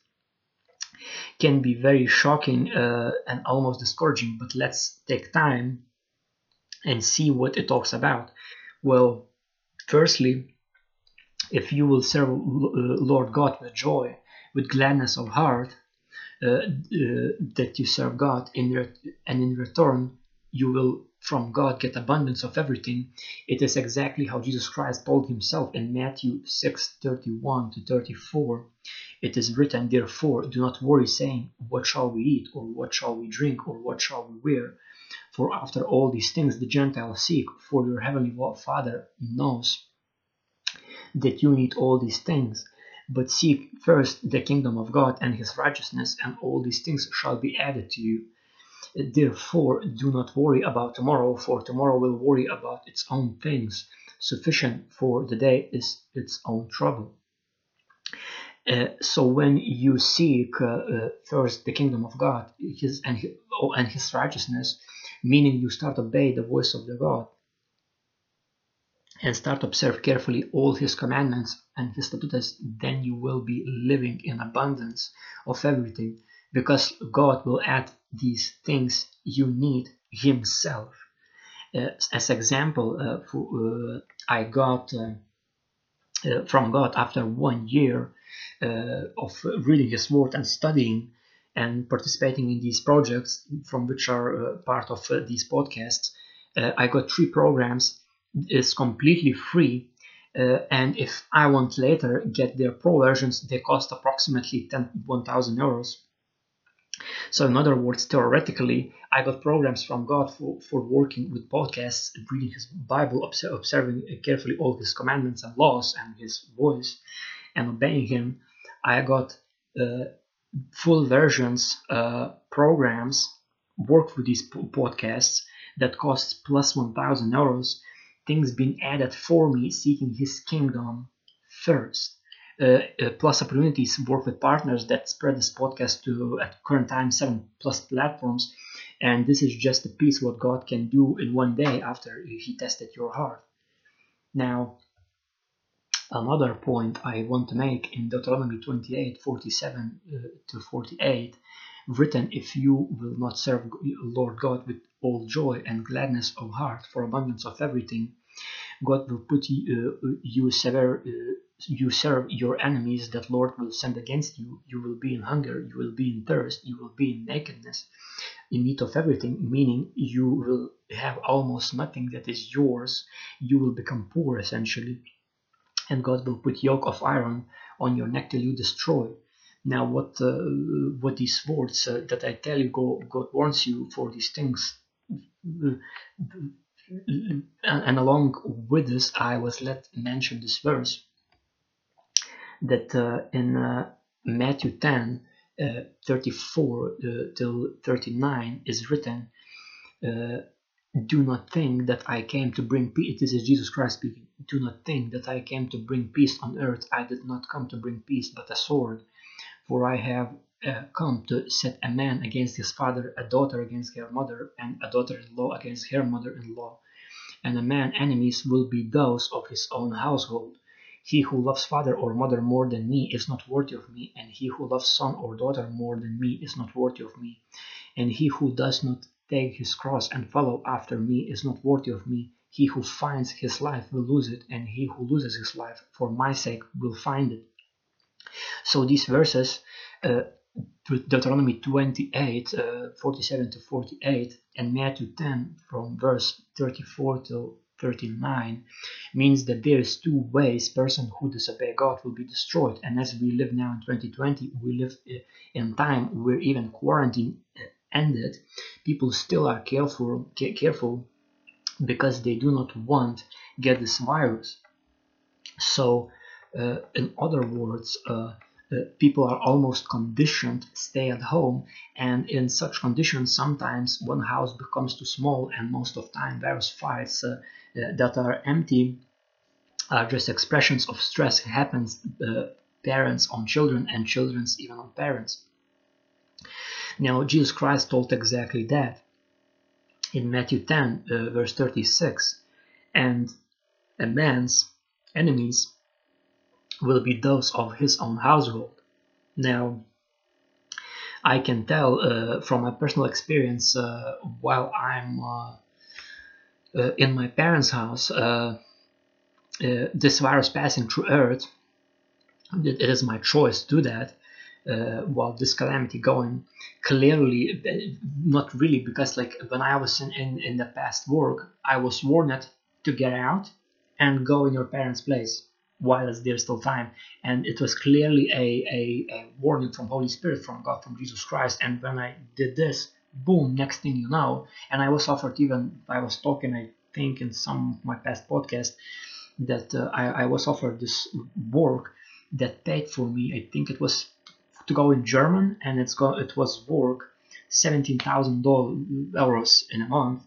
can 1.38 1.61
be 1.61 1.75
very 1.75 2.06
shocking 2.06 2.73
uh, 2.73 3.12
and 3.26 3.42
almost 3.44 3.80
discouraging, 3.80 4.38
but 4.40 4.54
let's 4.54 5.00
take 5.06 5.32
time 5.32 5.84
and 6.84 7.04
see 7.04 7.30
what 7.30 7.56
it 7.56 7.68
talks 7.68 7.92
about. 7.92 8.30
Well, 8.82 9.26
firstly, 9.87 10.54
if 11.50 11.73
you 11.73 11.87
will 11.87 12.02
serve 12.02 12.28
Lord 12.30 13.32
God 13.32 13.58
with 13.61 13.75
joy, 13.75 14.16
with 14.54 14.68
gladness 14.68 15.16
of 15.16 15.28
heart, 15.28 15.75
uh, 16.42 16.49
uh, 16.49 16.68
that 17.56 17.75
you 17.78 17.87
serve 17.87 18.16
God, 18.16 18.50
in 18.54 18.94
and 19.26 19.42
in 19.42 19.56
return 19.56 20.18
you 20.50 20.73
will 20.73 21.05
from 21.21 21.52
God 21.52 21.81
get 21.81 21.97
abundance 21.97 22.45
of 22.45 22.57
everything. 22.57 23.12
It 23.47 23.61
is 23.61 23.76
exactly 23.76 24.26
how 24.26 24.40
Jesus 24.40 24.69
Christ 24.69 25.05
told 25.05 25.28
himself 25.28 25.75
in 25.75 25.93
Matthew 25.93 26.45
6:31 26.45 27.73
to 27.73 27.85
34. 27.85 28.67
It 29.21 29.37
is 29.37 29.57
written, 29.57 29.88
Therefore, 29.88 30.47
do 30.47 30.61
not 30.61 30.81
worry, 30.81 31.07
saying, 31.07 31.50
What 31.69 31.87
shall 31.87 32.11
we 32.11 32.23
eat, 32.23 32.49
or 32.55 32.64
what 32.64 32.95
shall 32.95 33.17
we 33.17 33.28
drink, 33.28 33.67
or 33.69 33.78
what 33.78 34.00
shall 34.00 34.26
we 34.26 34.38
wear? 34.38 34.78
For 35.33 35.52
after 35.55 35.83
all 35.83 36.11
these 36.11 36.33
things 36.33 36.59
the 36.59 36.67
Gentiles 36.67 37.23
seek, 37.23 37.47
for 37.69 37.87
your 37.87 38.00
heavenly 38.00 38.35
Father 38.57 39.09
knows 39.21 39.87
that 41.14 41.43
you 41.43 41.55
need 41.55 41.75
all 41.75 41.99
these 41.99 42.21
things. 42.21 42.64
But 43.09 43.31
seek 43.31 43.71
first 43.83 44.31
the 44.31 44.40
kingdom 44.40 44.78
of 44.78 44.93
God 44.93 45.19
and 45.21 45.35
his 45.35 45.57
righteousness, 45.59 46.17
and 46.25 46.37
all 46.40 46.62
these 46.62 46.83
things 46.83 47.11
shall 47.12 47.37
be 47.37 47.59
added 47.59 47.90
to 47.90 48.00
you. 48.00 48.26
Therefore, 48.94 49.85
do 49.85 50.11
not 50.11 50.37
worry 50.37 50.62
about 50.62 50.94
tomorrow, 50.94 51.37
for 51.37 51.62
tomorrow 51.62 51.99
will 51.99 52.16
worry 52.16 52.47
about 52.47 52.87
its 52.87 53.04
own 53.11 53.38
things. 53.42 53.88
Sufficient 54.18 54.92
for 54.92 55.26
the 55.26 55.37
day 55.37 55.68
is 55.73 56.02
its 56.14 56.40
own 56.44 56.68
trouble. 56.68 57.14
Uh, 58.66 58.88
so 59.00 59.26
when 59.26 59.56
you 59.56 59.99
seek 59.99 60.61
uh, 60.61 60.66
uh, 60.66 61.08
first 61.25 61.64
the 61.64 61.73
kingdom 61.73 62.04
of 62.04 62.18
God, 62.18 62.52
his 62.58 63.00
and 63.04 63.16
his, 63.16 63.32
oh, 63.52 63.73
and 63.73 63.88
his 63.88 64.12
righteousness, 64.12 64.78
meaning 65.25 65.58
you 65.58 65.70
start 65.70 65.99
obey 65.99 66.35
the 66.35 66.42
voice 66.42 66.75
of 66.75 66.87
the 66.87 66.97
God 66.97 67.28
and 69.23 69.35
start 69.35 69.64
observe 69.64 70.02
carefully 70.02 70.44
all 70.52 70.75
his 70.75 70.94
commandments 70.94 71.61
and 71.76 71.94
his 71.94 72.06
statutes, 72.06 72.61
then 72.61 73.02
you 73.02 73.14
will 73.14 73.40
be 73.40 73.64
living 73.66 74.20
in 74.23 74.40
abundance 74.40 75.11
of 75.47 75.64
everything 75.64 76.18
because 76.52 76.93
God 77.12 77.45
will 77.47 77.61
add 77.64 77.90
these 78.12 78.55
things 78.64 79.07
you 79.25 79.47
need 79.47 79.88
himself. 80.11 80.95
Uh, 81.75 81.88
as 82.12 82.31
example, 82.31 82.99
uh, 83.00 83.26
for, 83.31 83.97
uh, 83.97 84.00
I 84.28 84.45
got 84.45 84.93
uh, 84.95 85.14
uh, 86.26 86.45
from 86.47 86.73
God 86.73 86.95
after 86.97 87.25
one 87.25 87.69
year 87.69 88.12
uh, 88.61 89.02
of 89.17 89.40
reading 89.64 89.90
His 89.90 90.11
Word 90.11 90.35
and 90.35 90.45
studying 90.45 91.12
and 91.55 91.88
participating 91.88 92.50
in 92.50 92.61
these 92.61 92.81
projects 92.81 93.47
from 93.64 93.87
which 93.87 94.09
are 94.09 94.35
uh, 94.35 94.57
part 94.59 94.90
of 94.90 95.09
uh, 95.11 95.21
these 95.21 95.49
podcasts. 95.49 96.11
Uh, 96.57 96.73
I 96.76 96.88
got 96.88 97.11
three 97.11 97.26
programs. 97.26 98.00
It's 98.49 98.75
completely 98.75 99.33
free. 99.33 99.90
and 100.35 100.97
if 100.97 101.26
I 101.33 101.47
want 101.47 101.78
later 101.78 102.25
get 102.33 102.57
their 102.59 102.73
pro 102.73 102.99
versions, 102.99 103.47
they 103.49 103.61
cost 103.61 103.93
approximately 103.93 104.69
10, 104.69 104.90
1,000 105.07 105.57
euros. 105.57 105.97
So, 107.30 107.46
in 107.46 107.56
other 107.56 107.76
words, 107.76 108.04
theoretically, 108.06 108.94
I 109.12 109.22
got 109.22 109.42
programs 109.42 109.84
from 109.84 110.06
God 110.06 110.34
for, 110.34 110.60
for 110.60 110.80
working 110.80 111.30
with 111.30 111.48
podcasts, 111.48 112.10
reading 112.30 112.50
His 112.52 112.66
Bible, 112.66 113.30
observing 113.50 114.02
carefully 114.25 114.56
all 114.58 114.76
His 114.76 114.92
commandments 114.92 115.44
and 115.44 115.56
laws 115.56 115.94
and 115.98 116.14
His 116.16 116.46
voice, 116.56 117.00
and 117.54 117.68
obeying 117.68 118.06
Him. 118.06 118.40
I 118.84 119.02
got 119.02 119.37
uh, 119.80 120.04
full 120.72 121.04
versions 121.06 121.76
uh, 121.90 122.30
programs 122.50 123.28
work 123.76 124.10
for 124.10 124.22
these 124.22 124.50
podcasts 124.50 125.42
that 125.78 125.96
costs 125.98 126.34
plus 126.34 126.75
1000 126.75 127.32
euros 127.32 127.80
things 128.26 128.54
being 128.54 128.80
added 128.82 129.14
for 129.14 129.50
me 129.50 129.70
seeking 129.70 130.14
his 130.14 130.40
kingdom 130.40 131.08
first 131.64 132.17
uh, 132.17 132.17
uh, 132.17 132.17
plus 133.18 133.42
opportunities 133.42 133.98
work 134.06 134.26
with 134.26 134.40
partners 134.40 134.86
that 134.88 135.08
spread 135.08 135.36
this 135.36 135.54
podcast 135.54 136.02
to 136.04 136.40
at 136.40 136.62
current 136.64 136.88
time 136.88 137.10
seven 137.10 137.48
plus 137.60 137.80
platforms. 137.80 138.54
And 139.00 139.26
this 139.26 139.42
is 139.42 139.54
just 139.54 139.86
a 139.86 139.90
piece 139.90 140.20
what 140.20 140.40
god 140.40 140.66
can 140.66 140.88
do 140.88 141.18
in 141.18 141.32
one 141.32 141.54
day 141.54 141.80
after 141.82 142.24
he 142.26 142.56
tested 142.56 142.90
your 142.96 143.12
heart. 143.12 143.44
Now 144.34 144.78
Another 146.10 146.54
point 146.54 147.04
I 147.04 147.24
want 147.24 147.50
to 147.50 147.54
make 147.54 147.94
in 147.94 148.08
Deuteronomy 148.08 148.60
28 148.60 149.20
47 149.20 150.00
uh, 150.08 150.28
to 150.48 150.60
48 150.60 151.36
written, 151.86 152.30
If 152.32 152.56
you 152.56 152.74
will 152.74 153.18
not 153.18 153.38
serve 153.38 153.70
Lord 153.82 154.38
God 154.38 154.66
with 154.66 154.80
all 155.02 155.26
joy 155.26 155.62
and 155.66 155.84
gladness 155.84 156.32
of 156.38 156.52
heart 156.52 156.86
for 156.86 157.02
abundance 157.02 157.44
of 157.44 157.60
everything, 157.60 158.14
God 158.85 159.11
will 159.11 159.25
put 159.28 159.49
you, 159.49 159.99
uh, 160.02 160.08
you, 160.23 160.50
sever, 160.50 161.02
uh, 161.06 161.35
you 161.66 161.90
serve 161.90 162.30
your 162.30 162.61
enemies 162.61 163.11
that 163.11 163.30
Lord 163.30 163.52
will 163.58 163.73
send 163.73 163.97
against 163.97 164.38
you. 164.38 164.61
You 164.66 164.82
will 164.82 164.99
be 165.00 165.14
in 165.14 165.23
hunger, 165.23 165.66
you 165.68 165.76
will 165.76 165.94
be 165.94 166.08
in 166.14 166.25
thirst, 166.25 166.61
you 166.64 166.78
will 166.80 166.94
be 166.97 167.12
in 167.12 167.25
nakedness, 167.25 167.87
in 168.50 168.64
need 168.64 168.80
of 168.82 168.97
everything, 168.97 169.50
meaning 169.50 169.90
you 169.94 170.28
will 170.28 170.70
have 170.97 171.18
almost 171.18 171.75
nothing 171.75 172.11
that 172.12 172.28
is 172.28 172.54
yours. 172.54 173.04
You 173.40 173.58
will 173.58 173.73
become 173.73 174.11
poor 174.12 174.38
essentially 174.38 175.02
and 175.90 176.04
God 176.04 176.26
will 176.26 176.38
put 176.38 176.62
yoke 176.62 176.87
of 176.87 177.02
iron 177.02 177.47
on 177.80 177.97
your 177.97 178.08
neck 178.08 178.30
till 178.30 178.40
you 178.40 178.56
destroy. 178.56 179.08
Now, 179.64 179.85
what 179.87 180.20
uh, 180.20 180.38
what 181.00 181.16
these 181.16 181.42
words 181.47 181.87
uh, 181.87 182.02
that 182.08 182.25
I 182.25 182.35
tell 182.35 182.58
you, 182.58 182.68
God, 182.70 183.08
God 183.08 183.26
warns 183.32 183.66
you 183.66 183.90
for 183.94 184.11
these 184.11 184.30
things. 184.30 184.78
And, 186.90 187.45
and 187.62 187.99
along 187.99 188.35
with 188.45 188.88
this, 188.88 189.12
I 189.16 189.37
was 189.38 189.61
let 189.61 189.88
mention 189.95 190.40
this 190.40 190.59
verse 190.59 191.04
that 192.62 192.95
uh, 192.95 193.23
in 193.33 193.57
uh, 193.57 193.90
Matthew 194.25 194.73
10, 194.73 195.21
uh, 195.61 195.64
34 196.07 196.88
uh, 196.88 197.09
till 197.37 197.68
39 197.85 198.62
is 198.66 198.90
written, 198.90 199.30
do 201.07 201.23
not 201.23 201.50
think 201.50 201.87
that 201.87 202.02
I 202.07 202.23
came 202.23 202.52
to 202.52 202.62
bring 202.62 202.90
peace. 202.90 203.21
This 203.21 203.33
is 203.33 203.47
Jesus 203.47 203.68
Christ 203.68 203.99
speaking. 203.99 204.26
Do 204.47 204.61
not 204.61 204.85
think 204.85 205.12
that 205.12 205.28
I 205.28 205.40
came 205.40 205.68
to 205.71 205.78
bring 205.78 206.09
peace 206.09 206.38
on 206.42 206.59
earth. 206.59 206.88
I 206.90 207.04
did 207.04 207.25
not 207.25 207.49
come 207.49 207.68
to 207.68 207.76
bring 207.76 208.00
peace, 208.00 208.30
but 208.30 208.50
a 208.50 208.57
sword. 208.57 209.02
For 209.68 209.87
I 209.87 209.97
have 209.97 210.33
uh, 210.66 210.82
come 210.92 211.24
to 211.28 211.48
set 211.48 211.78
a 211.82 211.88
man 211.88 212.22
against 212.22 212.56
his 212.56 212.72
father, 212.72 213.14
a 213.16 213.24
daughter 213.24 213.62
against 213.62 213.96
her 213.96 214.10
mother, 214.10 214.50
and 214.58 214.80
a 214.82 214.90
daughter 214.90 215.18
in 215.18 215.36
law 215.36 215.52
against 215.52 215.90
her 215.90 216.02
mother 216.02 216.32
in 216.36 216.54
law. 216.54 216.80
And 217.44 217.56
a 217.56 217.62
man's 217.62 217.94
enemies 217.96 218.44
will 218.44 218.66
be 218.66 218.88
those 218.88 219.30
of 219.32 219.46
his 219.48 219.68
own 219.70 219.92
household. 219.92 220.56
He 221.04 221.20
who 221.20 221.40
loves 221.40 221.64
father 221.64 221.96
or 221.96 222.12
mother 222.12 222.42
more 222.42 222.68
than 222.68 222.88
me 222.88 223.08
is 223.12 223.28
not 223.28 223.48
worthy 223.48 223.76
of 223.76 223.88
me, 223.88 224.12
and 224.16 224.30
he 224.30 224.48
who 224.48 224.68
loves 224.68 224.88
son 224.88 225.14
or 225.14 225.36
daughter 225.36 225.68
more 225.70 225.96
than 225.96 226.18
me 226.18 226.40
is 226.42 226.56
not 226.56 226.74
worthy 226.74 227.04
of 227.04 227.16
me. 227.16 227.40
And 227.96 228.10
he 228.10 228.26
who 228.26 228.54
does 228.54 228.82
not 228.82 229.06
take 229.30 229.54
his 229.54 229.74
cross 229.74 230.10
and 230.10 230.30
follow 230.30 230.62
after 230.66 230.98
me 230.98 231.20
is 231.20 231.44
not 231.44 231.64
worthy 231.64 231.92
of 231.92 232.06
me. 232.06 232.32
He 232.50 232.66
who 232.66 232.82
finds 232.82 233.30
his 233.30 233.60
life 233.60 233.92
will 233.92 234.02
lose 234.02 234.28
it, 234.28 234.44
and 234.50 234.68
he 234.68 234.86
who 234.86 235.04
loses 235.04 235.36
his 235.36 235.54
life 235.54 235.84
for 235.92 236.10
my 236.10 236.32
sake 236.32 236.62
will 236.78 236.94
find 236.94 237.32
it. 237.32 237.44
So 238.64 238.84
these 238.84 239.04
verses, 239.04 239.60
uh, 240.02 240.22
Deuteronomy 241.08 241.60
28, 241.60 242.54
uh, 242.54 242.88
47 243.00 243.50
to 243.50 243.60
48, 243.60 244.38
and 244.56 244.72
Matthew 244.72 245.08
10 245.14 245.56
from 245.70 245.98
verse 245.98 246.40
34 246.56 247.22
to 247.24 247.58
39 247.80 248.64
means 249.14 249.44
that 249.44 249.62
there 249.62 249.78
is 249.78 249.98
two 249.98 250.20
ways 250.32 250.68
person 250.68 251.10
who 251.18 251.30
disobey 251.30 251.74
God 251.76 251.98
will 252.04 252.14
be 252.14 252.24
destroyed. 252.24 252.80
And 252.82 252.98
as 252.98 253.14
we 253.14 253.32
live 253.32 253.52
now 253.52 253.72
in 253.72 253.80
2020, 253.86 254.52
we 254.62 254.78
live 254.78 254.96
uh, 255.08 255.18
in 255.54 255.74
time 255.74 256.24
where 256.24 256.40
even 256.40 256.70
quarantine 256.70 257.40
uh, 257.56 257.64
ended, 257.92 258.38
people 258.84 259.12
still 259.12 259.46
are 259.46 259.60
careful 259.60 260.30
careful 260.56 261.06
because 261.84 262.22
they 262.22 262.34
do 262.34 262.50
not 262.50 262.76
want 262.76 263.24
get 263.60 263.80
this 263.80 263.98
virus. 263.98 264.56
So, 265.58 266.10
uh, 266.58 266.78
in 266.94 267.12
other 267.18 267.42
words, 267.42 267.98
uh, 268.08 268.32
people 268.98 269.25
are 269.25 269.38
almost 269.38 269.88
conditioned 269.88 270.66
stay 270.75 271.10
at 271.10 271.22
home 271.22 271.64
and 271.96 272.28
in 272.28 272.48
such 272.48 272.80
conditions 272.80 273.34
sometimes 273.34 274.00
one 274.02 274.20
house 274.20 274.52
becomes 274.56 274.94
too 274.98 275.06
small 275.06 275.50
and 275.56 275.70
most 275.70 275.96
of 275.96 276.12
time 276.12 276.40
various 276.40 276.70
fights 276.70 277.25
uh, 277.25 277.28
uh, 277.28 277.92
that 277.96 278.16
are 278.18 278.42
empty 278.44 278.98
are 279.90 280.06
just 280.06 280.28
expressions 280.28 280.88
of 280.88 281.00
stress 281.00 281.38
happens 281.40 282.00
uh, 282.26 282.46
parents 282.84 283.28
on 283.30 283.46
children 283.46 283.87
and 283.90 284.06
children's 284.06 284.60
even 284.60 284.76
on 284.76 284.90
parents 284.92 285.44
now, 286.98 287.22
Jesus 287.22 287.52
Christ 287.52 287.90
told 287.90 288.12
exactly 288.12 288.64
that 288.64 289.02
in 290.12 290.30
Matthew 290.30 290.60
10, 290.60 291.04
uh, 291.10 291.30
verse 291.30 291.52
36. 291.52 292.40
And 292.94 293.30
a 294.00 294.06
man's 294.06 294.70
enemies 295.14 295.72
will 296.80 297.00
be 297.00 297.14
those 297.20 297.54
of 297.54 297.75
his 297.76 297.99
own 297.99 298.16
household. 298.16 298.70
Now, 299.37 299.85
I 301.25 301.40
can 301.40 301.66
tell 301.66 302.00
uh, 302.00 302.40
from 302.40 302.62
my 302.62 302.70
personal 302.70 303.06
experience 303.06 303.76
uh, 303.76 304.16
while 304.40 304.73
I'm 304.75 305.20
uh, 305.20 305.52
uh 306.76 306.92
in 306.97 307.12
my 307.14 307.28
parents' 307.28 307.70
house, 307.70 308.11
uh, 308.11 308.58
uh, 309.64 309.87
this 309.94 310.20
virus 310.20 310.49
passing 310.49 310.88
through 310.88 311.08
Earth, 311.08 311.47
it 312.64 312.88
is 312.88 313.02
my 313.02 313.18
choice 313.18 313.64
to 313.64 313.76
do 313.76 313.82
that 313.82 314.14
while 315.06 315.32
this 315.32 315.54
calamity 315.54 315.99
going 315.99 316.44
clearly 316.82 317.62
not 318.25 318.52
really 318.54 318.80
because 318.80 319.16
like 319.16 319.35
when 319.49 319.62
i 319.62 319.76
was 319.76 320.00
in, 320.00 320.12
in, 320.12 320.38
in 320.38 320.56
the 320.58 320.64
past 320.64 321.08
work 321.08 321.54
i 321.64 321.76
was 321.76 322.04
warned 322.04 322.47
to 322.85 322.92
get 322.92 323.12
out 323.12 323.50
and 323.99 324.26
go 324.26 324.47
in 324.47 324.52
your 324.52 324.64
parents 324.64 325.00
place 325.00 325.48
while 325.80 326.12
there's 326.25 326.42
still 326.42 326.61
time 326.61 326.90
and 327.23 327.47
it 327.47 327.61
was 327.61 327.75
clearly 327.75 328.28
a, 328.32 328.64
a, 328.78 329.06
a 329.14 329.26
warning 329.40 329.73
from 329.73 329.87
holy 329.87 330.08
spirit 330.08 330.44
from 330.44 330.62
god 330.62 330.82
from 330.82 330.97
jesus 330.99 331.25
christ 331.25 331.58
and 331.62 331.80
when 331.82 331.99
i 331.99 332.14
did 332.37 332.56
this 332.56 332.88
boom 333.12 333.54
next 333.54 333.78
thing 333.82 333.97
you 333.97 334.08
know 334.08 334.47
and 334.70 334.82
i 334.82 334.88
was 334.88 335.08
offered 335.08 335.38
even 335.38 335.80
i 335.88 335.99
was 336.00 336.16
talking 336.16 336.54
i 336.54 336.68
think 336.94 337.20
in 337.20 337.32
some 337.32 337.78
of 337.78 337.85
my 337.85 337.94
past 337.97 338.28
podcast 338.28 338.73
that 339.38 339.73
uh, 339.75 339.88
I, 339.94 340.23
I 340.23 340.26
was 340.26 340.47
offered 340.49 340.80
this 340.80 341.08
work 341.52 341.92
that 342.32 342.64
paid 342.64 342.88
for 342.88 343.06
me 343.06 343.32
i 343.38 343.49
think 343.52 343.70
it 343.70 343.80
was 343.80 344.06
to 344.68 344.75
go 344.75 344.90
in 344.92 345.04
German, 345.04 345.56
and 345.62 345.80
it's 345.80 345.94
go 345.94 346.16
it 346.18 346.37
was 346.37 346.64
work 346.68 347.11
seventeen 347.49 347.99
thousand 347.99 348.44
euros 348.44 349.64
in 349.70 349.82
a 349.82 349.88
month. 349.88 350.23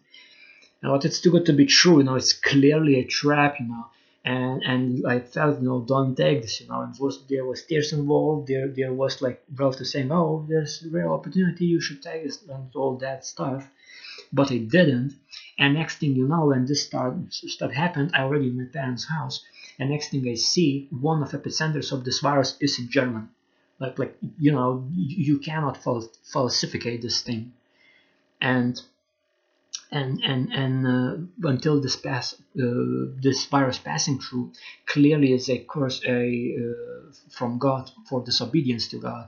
but 0.82 1.06
it's 1.06 1.22
too 1.22 1.32
good 1.32 1.46
to 1.46 1.54
be 1.54 1.66
true. 1.66 2.00
You 2.00 2.04
know, 2.04 2.16
it's 2.16 2.34
clearly 2.34 2.96
a 3.00 3.06
trap. 3.06 3.56
You 3.60 3.68
know, 3.68 3.86
and 4.24 4.62
and 4.64 5.06
I 5.08 5.20
felt 5.20 5.62
you 5.62 5.68
know 5.68 5.82
don't 5.82 6.16
take 6.16 6.42
this. 6.42 6.62
You 6.62 6.68
know, 6.68 6.82
and 6.82 6.96
was 7.00 7.24
there 7.28 7.46
was 7.46 7.64
tears 7.64 7.94
involved. 7.94 8.48
There 8.48 8.68
there 8.68 8.94
was 8.94 9.22
like 9.22 9.44
to 9.58 9.86
saying, 9.86 10.12
oh, 10.12 10.46
there's 10.48 10.84
a 10.84 10.90
real 10.90 11.14
opportunity. 11.14 11.66
You 11.66 11.82
should 11.82 12.02
take 12.02 12.24
this 12.24 12.42
and 12.48 12.76
all 12.76 12.98
that 12.98 13.26
stuff. 13.26 13.68
But 14.34 14.52
I 14.52 14.60
didn't. 14.60 15.16
And 15.58 15.74
next 15.74 15.98
thing 15.98 16.16
you 16.16 16.28
know, 16.28 16.46
when 16.46 16.66
this 16.66 16.86
start 16.86 17.16
stuff 17.32 17.72
happened, 17.72 18.12
I 18.14 18.22
already 18.22 18.48
in 18.48 18.58
my 18.58 18.66
parents' 18.66 19.08
house. 19.08 19.44
And 19.80 19.90
next 19.90 20.10
thing 20.10 20.28
I 20.28 20.36
see, 20.36 20.88
one 20.92 21.24
of 21.24 21.32
the 21.32 21.40
epicenters 21.40 21.92
of 21.92 22.06
this 22.06 22.20
virus 22.20 22.58
is 22.62 22.80
in 22.80 22.90
Germany 22.90 23.28
like 23.82 23.98
like 23.98 24.16
you 24.40 24.52
know 24.52 24.88
you 24.94 25.40
cannot 25.40 25.84
fal- 25.84 26.14
falsificate 26.32 27.02
this 27.02 27.22
thing 27.22 27.52
and 28.40 28.82
and 29.92 30.20
and 30.24 30.50
and 30.54 30.88
uh, 30.88 31.50
until 31.50 31.80
this 31.80 31.96
pass 31.96 32.34
uh, 32.34 33.06
this 33.22 33.46
virus 33.46 33.80
passing 33.80 34.20
through 34.20 34.50
clearly 34.86 35.34
is 35.34 35.50
a 35.50 35.58
curse 35.58 36.00
a 36.06 36.56
uh, 36.58 37.12
from 37.30 37.58
God 37.58 37.92
for 38.08 38.22
disobedience 38.22 38.88
to 38.88 38.98
God 38.98 39.28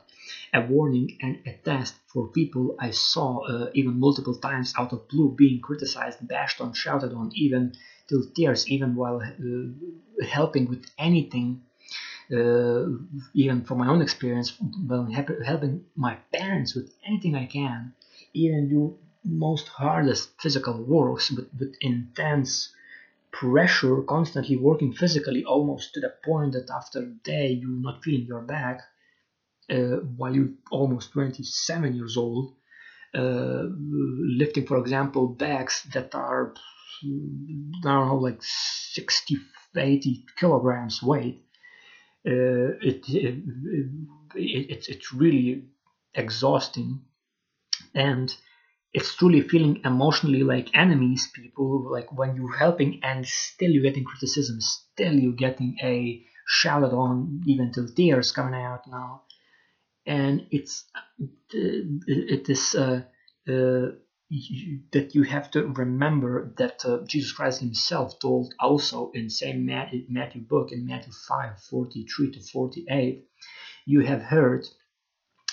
a 0.53 0.61
warning 0.61 1.17
and 1.21 1.37
a 1.45 1.53
test 1.65 1.95
for 2.07 2.27
people. 2.27 2.75
I 2.79 2.91
saw 2.91 3.39
uh, 3.39 3.69
even 3.73 3.99
multiple 3.99 4.35
times 4.35 4.73
out 4.77 4.93
of 4.93 5.07
blue 5.07 5.33
being 5.35 5.59
criticized 5.59 6.25
bashed 6.27 6.61
on 6.61 6.73
shouted 6.73 7.13
on 7.13 7.31
even 7.33 7.73
till 8.07 8.23
tears 8.35 8.67
even 8.67 8.95
while 8.95 9.21
uh, 9.21 10.25
helping 10.25 10.65
with 10.67 10.85
anything 10.97 11.61
uh, 12.31 12.85
even 13.33 13.63
from 13.63 13.79
my 13.79 13.87
own 13.87 14.01
experience 14.01 14.53
when 14.87 15.11
helping 15.11 15.83
my 15.95 16.17
parents 16.31 16.73
with 16.75 16.89
anything 17.05 17.35
I 17.35 17.45
can 17.45 17.93
even 18.33 18.69
do 18.69 18.95
most 19.23 19.67
hardest 19.67 20.29
physical 20.41 20.83
works 20.83 21.31
with, 21.31 21.49
with 21.57 21.75
intense 21.81 22.73
pressure, 23.31 24.01
constantly 24.03 24.57
working 24.57 24.93
physically 24.93 25.43
almost 25.43 25.93
to 25.93 25.99
the 25.99 26.13
point 26.23 26.53
that 26.53 26.69
after 26.69 26.99
a 26.99 27.13
day 27.23 27.47
you're 27.47 27.69
not 27.69 28.03
feeling 28.03 28.27
your 28.27 28.41
back 28.41 28.81
uh, 29.69 29.97
while 30.17 30.35
you're 30.35 30.53
almost 30.71 31.11
27 31.13 31.95
years 31.95 32.17
old. 32.17 32.53
Uh, 33.15 33.65
lifting, 33.77 34.65
for 34.65 34.77
example, 34.77 35.27
bags 35.27 35.85
that 35.93 36.15
are, 36.15 36.53
I 37.03 37.07
don't 37.83 38.07
know, 38.07 38.15
like 38.15 38.41
60, 38.41 39.37
80 39.77 40.25
kilograms 40.39 41.01
weight. 41.03 41.45
Uh, 42.25 42.79
it, 42.81 43.03
it, 43.09 43.43
it, 44.35 44.69
it's, 44.69 44.87
it's 44.87 45.13
really 45.13 45.65
exhausting 46.15 47.01
and 47.93 48.35
it's 48.93 49.15
truly 49.15 49.41
feeling 49.41 49.81
emotionally 49.83 50.43
like 50.43 50.69
enemies 50.75 51.29
people 51.33 51.91
like 51.91 52.11
when 52.11 52.35
you're 52.35 52.57
helping 52.57 52.99
and 53.03 53.27
still 53.27 53.71
you're 53.71 53.83
getting 53.83 54.03
criticism 54.05 54.59
still 54.61 55.13
you're 55.13 55.33
getting 55.33 55.75
a 55.81 56.23
shouted 56.45 56.93
on 56.93 57.41
even 57.45 57.71
till 57.71 57.87
tears 57.87 58.31
coming 58.31 58.53
out 58.53 58.87
now. 58.87 59.23
And 60.05 60.47
it's 60.51 60.85
it 61.49 62.49
is 62.49 62.75
uh, 62.75 63.03
uh, 63.47 63.87
that 64.91 65.11
you 65.13 65.23
have 65.23 65.51
to 65.51 65.67
remember 65.67 66.53
that 66.57 66.83
uh, 66.85 66.99
Jesus 67.05 67.31
Christ 67.31 67.61
himself 67.61 68.19
told 68.19 68.53
also 68.59 69.11
in 69.13 69.29
same 69.29 69.65
Matthew, 69.65 70.05
Matthew 70.09 70.41
book 70.41 70.71
in 70.71 70.85
Matthew 70.85 71.13
5 71.27 71.61
43 71.69 72.31
to 72.31 72.41
48 72.41 73.25
you 73.85 74.01
have 74.01 74.21
heard 74.21 74.65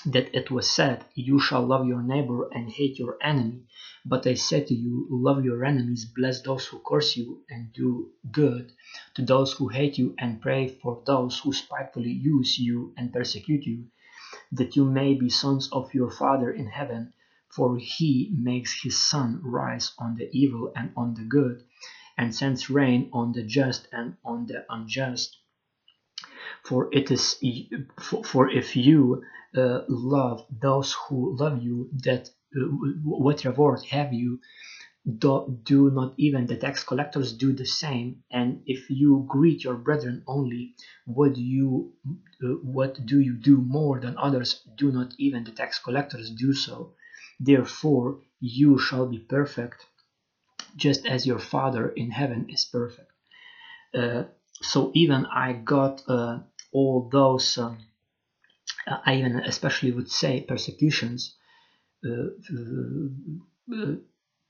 that 0.07 0.35
it 0.35 0.51
was 0.51 0.71
said, 0.71 1.05
You 1.15 1.39
shall 1.39 1.67
love 1.67 1.87
your 1.87 2.03
neighbor 2.03 2.49
and 2.53 2.71
hate 2.71 2.99
your 2.99 3.19
enemy. 3.23 3.65
But 4.07 4.27
I 4.27 4.35
say 4.35 4.65
to 4.65 4.75
you, 4.75 5.07
love 5.11 5.45
your 5.45 5.63
enemies, 5.65 6.07
bless 6.07 6.41
those 6.41 6.67
who 6.67 6.81
curse 6.87 7.17
you, 7.17 7.45
and 7.51 7.71
do 7.73 8.11
good 8.31 8.73
to 9.15 9.23
those 9.23 9.53
who 9.53 9.69
hate 9.69 9.99
you, 9.99 10.15
and 10.19 10.41
pray 10.41 10.69
for 10.69 11.03
those 11.07 11.39
who 11.41 11.53
spitefully 11.53 12.13
use 12.13 12.59
you 12.59 12.95
and 12.97 13.13
persecute 13.13 13.67
you, 13.67 13.89
that 14.53 14.75
you 14.75 14.87
may 14.87 15.15
be 15.15 15.29
sons 15.29 15.69
of 15.71 15.93
your 15.93 16.11
Father 16.11 16.51
in 16.51 16.67
heaven. 16.67 17.13
For 17.51 17.77
he 17.77 18.33
makes 18.33 18.83
his 18.83 18.97
sun 18.97 19.41
rise 19.43 19.93
on 19.99 20.15
the 20.15 20.31
evil 20.33 20.73
and 20.75 20.93
on 20.97 21.13
the 21.15 21.25
good, 21.25 21.63
and 22.17 22.35
sends 22.35 22.71
rain 22.71 23.11
on 23.13 23.33
the 23.33 23.43
just 23.43 23.87
and 23.93 24.17
on 24.25 24.47
the 24.47 24.65
unjust. 24.71 25.37
For 26.65 26.89
it 26.93 27.11
is 27.11 27.37
for 27.99 28.25
for 28.25 28.51
if 28.51 28.77
you 28.77 29.23
uh, 29.57 29.81
love 29.89 30.47
those 30.51 30.93
who 30.93 31.37
love 31.37 31.63
you, 31.63 31.91
that 32.05 32.29
uh, 32.57 32.67
what 33.05 33.45
reward 33.45 33.85
have 33.91 34.13
you? 34.13 34.41
Do, 35.19 35.59
do 35.65 35.91
not 35.91 36.13
even 36.19 36.47
the 36.47 36.57
tax 36.57 36.85
collectors 36.85 37.33
do 37.33 37.55
the 37.55 37.65
same? 37.65 38.23
And 38.31 38.63
if 38.67 38.91
you 38.91 39.25
greet 39.27 39.65
your 39.65 39.75
brethren 39.75 40.23
only, 40.27 40.75
what 41.07 41.33
do 41.33 41.43
you 41.43 41.95
uh, 42.45 42.49
what 42.63 43.07
do 43.07 43.19
you 43.19 43.35
do 43.35 43.57
more 43.57 43.99
than 43.99 44.19
others? 44.19 44.63
Do 44.77 44.93
not 44.93 45.15
even 45.19 45.45
the 45.45 45.53
tax 45.53 45.79
collectors 45.79 46.31
do 46.31 46.53
so? 46.53 46.95
Therefore, 47.41 48.21
you 48.41 48.79
shall 48.79 49.07
be 49.07 49.19
perfect, 49.19 49.87
just 50.77 51.07
as 51.07 51.27
your 51.27 51.39
Father 51.39 51.89
in 51.89 52.11
heaven 52.11 52.47
is 52.51 52.67
perfect. 52.67 53.11
Uh, 53.95 54.25
so 54.63 54.91
even 54.95 55.25
I 55.27 55.55
got 55.55 56.03
uh, 56.07 56.41
all 56.73 57.09
those. 57.11 57.59
Um, 57.59 57.79
I 58.87 59.17
even 59.17 59.41
especially 59.41 59.93
would 59.93 60.11
say 60.11 60.45
persecutions. 60.49 61.37
Uh, 62.05 62.31
uh, 63.73 63.95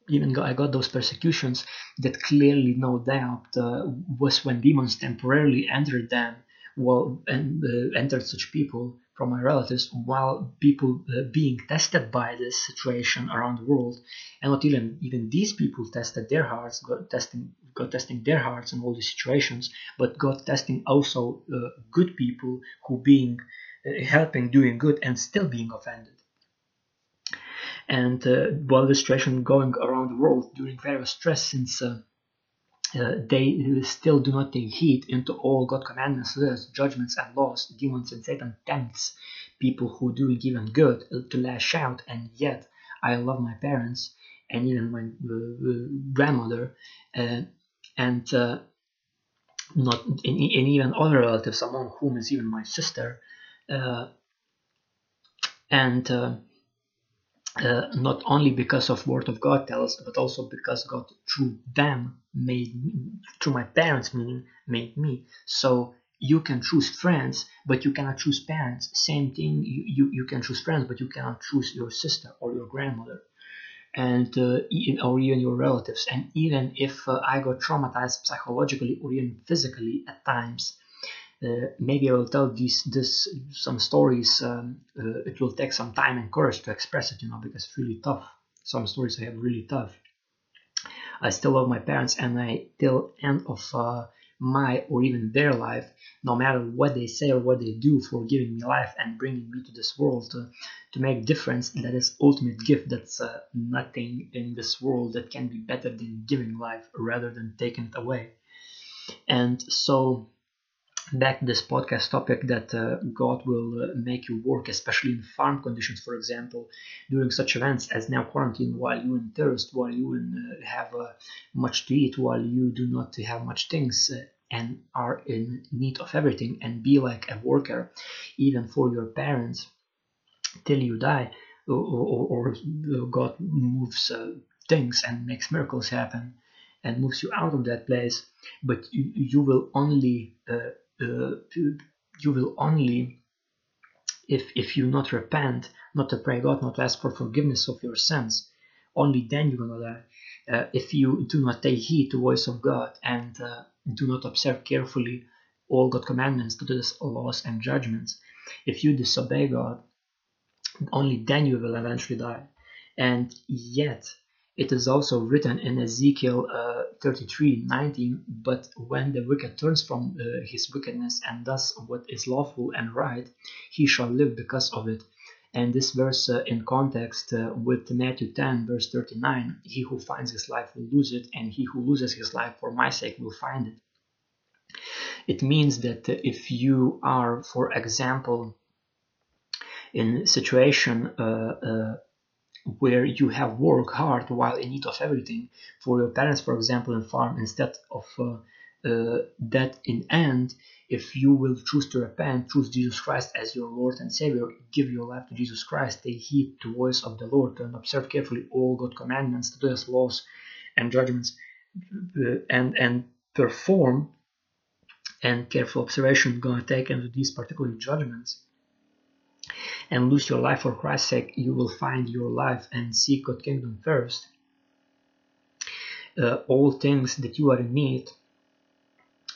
even 0.09 0.37
I 0.39 0.55
got 0.55 0.73
those 0.73 0.89
persecutions 0.89 1.65
that 1.99 2.21
clearly, 2.23 2.75
no 2.77 2.99
doubt, 2.99 3.47
uh, 3.57 3.87
was 4.19 4.45
when 4.45 4.61
demons 4.61 4.97
temporarily 4.97 5.69
entered 5.69 6.11
them, 6.11 6.37
well, 6.77 7.23
and 7.27 7.63
uh, 7.63 7.99
entered 7.99 8.25
such 8.27 8.51
people 8.53 8.99
from 9.17 9.31
my 9.31 9.41
relatives, 9.41 9.91
while 10.07 10.55
people 10.61 11.05
uh, 11.11 11.23
being 11.31 11.59
tested 11.69 12.11
by 12.11 12.37
this 12.37 12.67
situation 12.67 13.29
around 13.31 13.59
the 13.59 13.67
world, 13.67 13.99
and 14.43 14.51
not 14.51 14.65
even 14.65 14.99
even 15.03 15.29
these 15.31 15.53
people 15.53 15.89
tested 15.91 16.29
their 16.29 16.45
hearts, 16.45 16.83
testing, 17.11 17.51
got 17.81 17.91
testing 17.93 18.23
their 18.23 18.39
hearts 18.39 18.73
in 18.73 18.83
all 18.83 18.95
these 18.95 19.13
situations, 19.15 19.73
but 19.99 20.19
God 20.19 20.47
testing 20.47 20.83
also 20.87 21.43
uh, 21.55 21.71
good 21.91 22.17
people 22.17 22.61
who 22.87 23.03
being 23.03 23.39
uh, 23.87 24.05
helping 24.05 24.51
doing 24.51 24.79
good 24.79 24.99
and 25.03 25.19
still 25.19 25.49
being 25.49 25.71
offended 25.73 26.15
and 27.89 28.25
uh, 28.27 28.47
while 28.69 28.87
the 28.87 28.95
situation 28.95 29.43
going 29.43 29.75
around 29.83 30.11
the 30.11 30.23
world 30.23 30.55
during 30.55 30.79
various 30.79 31.11
stress 31.11 31.43
since 31.43 31.83
uh, 31.83 31.99
uh, 32.99 33.13
they 33.29 33.57
still 33.83 34.19
do 34.19 34.33
not 34.33 34.53
take 34.53 34.69
heed 34.69 35.05
into 35.09 35.33
all 35.35 35.67
God 35.67 35.85
commandments, 35.85 36.37
judgments, 36.73 37.17
and 37.17 37.37
laws. 37.37 37.73
Demons 37.79 38.13
and 38.13 38.25
Satan 38.25 38.57
tempts 38.67 39.15
people 39.61 39.89
who 39.89 40.13
do 40.15 40.31
even 40.41 40.67
good 40.73 41.05
to 41.31 41.39
lash 41.39 41.75
out, 41.75 42.03
and 42.09 42.31
yet 42.35 42.67
I 43.03 43.17
love 43.17 43.41
my 43.41 43.55
parents 43.61 44.15
and 44.51 44.67
even 44.67 44.91
my 44.91 45.03
uh, 45.03 45.87
grandmother, 46.13 46.75
uh, 47.17 47.43
and 48.05 48.27
not 49.75 50.05
and, 50.07 50.19
and 50.25 50.69
even 50.75 50.95
other 50.99 51.21
relatives, 51.21 51.63
among 51.63 51.93
whom 52.01 52.17
is 52.17 52.33
even 52.33 52.47
my 52.47 52.63
sister, 52.65 53.21
uh, 53.71 54.07
and 55.71 56.11
uh, 56.11 56.35
uh, 57.57 57.83
not 57.95 58.23
only 58.27 58.51
because 58.51 58.91
of 58.91 59.07
word 59.07 59.29
of 59.29 59.41
God 59.41 59.69
tells, 59.69 60.03
but 60.05 60.17
also 60.17 60.49
because 60.49 60.85
God 60.85 61.05
through 61.31 61.59
them 61.75 62.21
made 62.35 62.75
me, 62.83 62.93
through 63.41 63.55
my 63.55 63.65
parents 63.65 64.15
meaning 64.15 64.45
made 64.67 64.97
me. 64.97 65.27
So 65.47 65.95
you 66.19 66.41
can 66.41 66.63
choose 66.63 66.91
friends, 67.01 67.47
but 67.67 67.85
you 67.85 67.93
cannot 67.93 68.19
choose 68.19 68.41
parents. 68.41 68.91
Same 68.95 69.35
thing, 69.35 69.63
you, 69.65 69.85
you, 69.87 70.11
you 70.13 70.25
can 70.27 70.43
choose 70.43 70.63
friends, 70.63 70.87
but 70.89 71.01
you 71.01 71.09
cannot 71.09 71.41
choose 71.43 71.73
your 71.75 71.91
sister 71.91 72.31
or 72.41 72.53
your 72.53 72.67
grandmother, 72.67 73.23
and 73.95 74.37
uh, 74.39 74.61
or 75.03 75.19
even 75.19 75.41
your 75.41 75.57
relatives. 75.57 76.07
And 76.11 76.31
even 76.35 76.73
if 76.77 77.09
uh, 77.09 77.21
I 77.27 77.41
got 77.41 77.59
traumatized 77.61 78.19
psychologically 78.25 78.99
or 79.03 79.13
even 79.13 79.41
physically 79.47 80.05
at 80.09 80.25
times, 80.25 80.75
uh, 81.43 81.67
maybe 81.79 82.11
I 82.11 82.13
will 82.15 82.27
tell 82.29 82.49
these 82.49 82.83
this 82.85 83.29
some 83.51 83.79
stories. 83.79 84.43
Um, 84.43 84.81
uh, 84.99 85.21
it 85.27 85.41
will 85.41 85.53
take 85.53 85.73
some 85.73 85.93
time 85.93 86.19
and 86.19 86.33
courage 86.33 86.63
to 86.63 86.71
express 86.71 87.13
it, 87.13 87.23
you 87.23 87.29
know, 87.29 87.41
because 87.43 87.65
it's 87.65 87.79
really 87.79 88.01
tough. 88.03 88.25
Some 88.63 88.87
stories 88.87 89.19
I 89.21 89.25
have 89.25 89.37
really 89.37 89.63
tough. 89.69 89.93
I 91.21 91.31
still 91.31 91.53
love 91.53 91.67
my 91.69 91.79
parents, 91.79 92.17
and 92.19 92.39
I 92.39 92.67
till 92.79 93.15
end 93.23 93.45
of 93.47 93.63
uh, 93.75 94.07
my 94.41 94.85
or 94.89 95.03
even 95.03 95.33
their 95.33 95.53
life, 95.53 95.93
no 96.25 96.35
matter 96.35 96.61
what 96.61 96.95
they 96.95 97.07
say 97.07 97.31
or 97.31 97.39
what 97.39 97.61
they 97.61 97.73
do 97.73 98.01
for 98.01 98.25
giving 98.27 98.55
me 98.57 98.63
life 98.65 98.95
and 98.99 99.19
bringing 99.19 99.51
me 99.51 99.63
to 99.63 99.73
this 99.73 99.99
world 99.99 100.31
to, 100.33 100.49
to 100.93 101.01
make 101.01 101.27
difference. 101.27 101.71
That 101.71 101.95
is 101.95 102.17
ultimate 102.21 102.59
gift. 102.61 102.89
That's 102.89 103.21
uh, 103.21 103.41
nothing 103.55 104.31
in 104.33 104.55
this 104.55 104.81
world 104.81 105.13
that 105.15 105.31
can 105.31 105.49
be 105.49 105.59
better 105.59 105.91
than 105.91 106.25
giving 106.27 106.59
life 106.59 106.89
rather 106.99 107.31
than 107.31 107.55
taking 107.59 107.87
it 107.87 107.97
away. 107.97 108.31
And 109.29 109.61
so 109.63 110.31
back 111.13 111.39
this 111.41 111.63
podcast 111.63 112.11
topic 112.11 112.43
that 112.47 112.75
uh, 112.75 112.97
God 113.13 113.43
will 113.45 113.83
uh, 113.83 113.87
make 113.95 114.29
you 114.29 114.41
work, 114.45 114.69
especially 114.69 115.13
in 115.13 115.23
farm 115.23 115.63
conditions, 115.63 116.01
for 116.01 116.15
example, 116.15 116.69
during 117.11 117.31
such 117.31 117.57
events 117.57 117.89
as 117.91 118.09
now 118.09 118.23
quarantine, 118.25 118.77
while 118.79 119.01
you 119.03 119.17
in 119.17 119.33
thirst, 119.35 119.71
while 119.73 119.91
you 119.91 120.15
in, 120.15 120.35
uh, 120.35 120.67
have 120.67 120.95
uh, 120.95 121.09
much 121.55 121.87
to 121.87 121.95
eat, 121.95 122.19
while 122.19 122.41
you 122.41 122.71
do 122.71 122.87
not 122.87 123.15
have 123.17 123.45
much 123.45 123.69
things 123.69 124.11
uh, 124.15 124.21
and 124.51 124.81
are 124.95 125.21
in 125.27 125.63
need 125.73 125.99
of 126.01 126.15
everything, 126.15 126.59
and 126.63 126.83
be 126.83 126.99
like 126.99 127.31
a 127.31 127.39
worker, 127.43 127.91
even 128.37 128.69
for 128.69 128.93
your 128.93 129.07
parents, 129.07 129.67
till 130.65 130.83
you 130.83 130.99
die, 130.99 131.31
or, 131.69 131.77
or, 131.77 132.55
or 132.93 133.07
God 133.07 133.35
moves 133.39 134.11
uh, 134.11 134.33
things 134.69 135.03
and 135.07 135.27
makes 135.27 135.51
miracles 135.51 135.89
happen 135.89 136.35
and 136.83 136.99
moves 137.01 137.23
you 137.23 137.31
out 137.35 137.53
of 137.55 137.65
that 137.65 137.87
place, 137.87 138.27
but 138.63 138.87
you, 138.91 139.13
you 139.15 139.41
will 139.43 139.69
only 139.75 140.35
uh, 140.49 140.71
you 141.01 142.33
will 142.33 142.55
only 142.59 143.23
if 144.29 144.51
if 144.55 144.77
you 144.77 144.87
not 144.87 145.13
repent 145.13 145.71
not 145.95 146.09
to 146.11 146.17
pray 146.17 146.41
god 146.41 146.63
not 146.63 146.75
to 146.75 146.83
ask 146.83 147.01
for 147.01 147.11
forgiveness 147.11 147.69
of 147.69 147.83
your 147.83 147.97
sins 147.97 148.51
only 148.95 149.27
then 149.31 149.51
you're 149.51 149.67
gonna 149.67 149.81
die 149.81 150.03
uh, 150.51 150.67
if 150.73 150.93
you 150.95 151.27
do 151.29 151.45
not 151.45 151.63
take 151.63 151.79
heed 151.79 152.11
to 152.11 152.17
the 152.17 152.23
voice 152.23 152.49
of 152.49 152.61
God 152.61 152.93
and 153.05 153.41
uh, 153.41 153.63
do 153.95 154.07
not 154.07 154.25
observe 154.25 154.65
carefully 154.65 155.25
all 155.69 155.89
God's 155.89 156.07
commandments, 156.07 156.57
to 156.57 156.65
do 156.65 156.83
laws 157.01 157.45
and 157.45 157.63
judgments, 157.63 158.21
if 158.67 158.83
you 158.83 158.97
disobey 158.97 159.47
God, 159.47 159.83
only 160.93 161.23
then 161.25 161.47
you 161.47 161.59
will 161.59 161.77
eventually 161.77 162.19
die. 162.19 162.49
And 162.99 163.33
yet, 163.47 164.13
it 164.57 164.73
is 164.73 164.89
also 164.89 165.21
written 165.21 165.59
in 165.59 165.79
Ezekiel 165.79 166.47
uh, 166.53 166.83
33 167.01 167.65
19, 167.67 168.25
but 168.29 168.69
when 168.77 169.13
the 169.13 169.25
wicked 169.27 169.57
turns 169.57 169.83
from 169.83 170.17
uh, 170.21 170.45
his 170.45 170.71
wickedness 170.75 171.21
and 171.29 171.45
does 171.45 171.75
what 171.87 172.05
is 172.09 172.27
lawful 172.27 172.73
and 172.77 172.95
right, 172.95 173.29
he 173.71 173.87
shall 173.87 174.09
live 174.09 174.37
because 174.37 174.73
of 174.73 174.89
it. 174.89 175.03
And 175.55 175.73
this 175.73 175.93
verse 175.93 176.29
uh, 176.29 176.45
in 176.47 176.65
context 176.65 177.33
uh, 177.33 177.53
with 177.55 177.91
Matthew 177.91 178.33
10, 178.33 178.67
verse 178.67 178.91
39 178.91 179.61
He 179.65 179.83
who 179.83 179.99
finds 179.99 180.31
his 180.31 180.49
life 180.49 180.71
will 180.75 180.89
lose 180.93 181.13
it, 181.13 181.29
and 181.35 181.51
he 181.51 181.65
who 181.65 181.81
loses 181.81 182.13
his 182.13 182.35
life 182.35 182.55
for 182.61 182.71
my 182.71 182.91
sake 182.91 183.19
will 183.19 183.33
find 183.33 183.69
it. 183.69 183.75
It 185.27 185.43
means 185.43 185.81
that 185.81 186.09
if 186.09 186.51
you 186.51 187.01
are, 187.03 187.43
for 187.43 187.73
example, 187.73 188.57
in 189.93 190.27
situation 190.27 191.11
uh, 191.19 191.23
uh, 191.23 191.97
where 192.65 193.05
you 193.05 193.29
have 193.29 193.59
worked 193.59 193.95
hard 193.95 194.31
while 194.31 194.57
in 194.57 194.71
need 194.71 194.87
of 194.87 195.01
everything. 195.01 195.49
For 195.81 196.01
your 196.01 196.11
parents, 196.11 196.41
for 196.41 196.55
example, 196.55 196.95
in 196.95 197.03
farm, 197.03 197.39
instead 197.39 197.77
of 197.91 198.07
uh, 198.19 198.39
uh, 198.83 199.19
that 199.39 199.79
in 199.85 200.07
end, 200.11 200.55
if 200.89 201.15
you 201.15 201.33
will 201.33 201.57
choose 201.57 201.89
to 201.91 202.01
repent, 202.01 202.51
choose 202.51 202.71
Jesus 202.71 202.99
Christ 203.01 203.33
as 203.37 203.55
your 203.55 203.69
Lord 203.69 203.97
and 204.01 204.13
Savior, 204.13 204.49
give 204.73 204.91
your 204.91 205.07
life 205.07 205.29
to 205.29 205.35
Jesus 205.35 205.63
Christ, 205.65 206.03
take 206.03 206.17
heed 206.19 206.57
to 206.63 206.71
the 206.71 206.77
voice 206.77 207.05
of 207.05 207.19
the 207.19 207.27
Lord, 207.27 207.61
and 207.61 207.75
observe 207.75 208.09
carefully 208.09 208.47
all 208.51 208.77
God's 208.77 208.97
commandments, 208.97 209.57
His 209.61 209.89
laws 209.89 210.25
and 210.77 210.91
judgments, 210.91 211.37
uh, 212.17 212.37
and 212.49 212.77
and 212.79 213.05
perform 213.35 214.11
and 215.23 215.49
careful 215.51 215.83
observation 215.83 216.41
gonna 216.41 216.63
take 216.63 216.91
into 216.91 217.09
these 217.09 217.31
particular 217.31 217.73
judgments 217.73 218.43
and 219.91 220.09
lose 220.09 220.29
your 220.29 220.39
life 220.39 220.61
for 220.61 220.73
Christ's 220.73 221.09
sake, 221.09 221.33
you 221.37 221.53
will 221.53 221.69
find 221.69 222.09
your 222.09 222.31
life 222.31 222.67
and 222.73 222.95
seek 222.95 223.25
God's 223.27 223.43
kingdom 223.43 223.81
first. 223.85 224.27
Uh, 226.21 226.37
all 226.47 226.73
things 226.73 227.17
that 227.17 227.39
you 227.39 227.51
are 227.51 227.59
in 227.59 227.75
need 227.75 228.09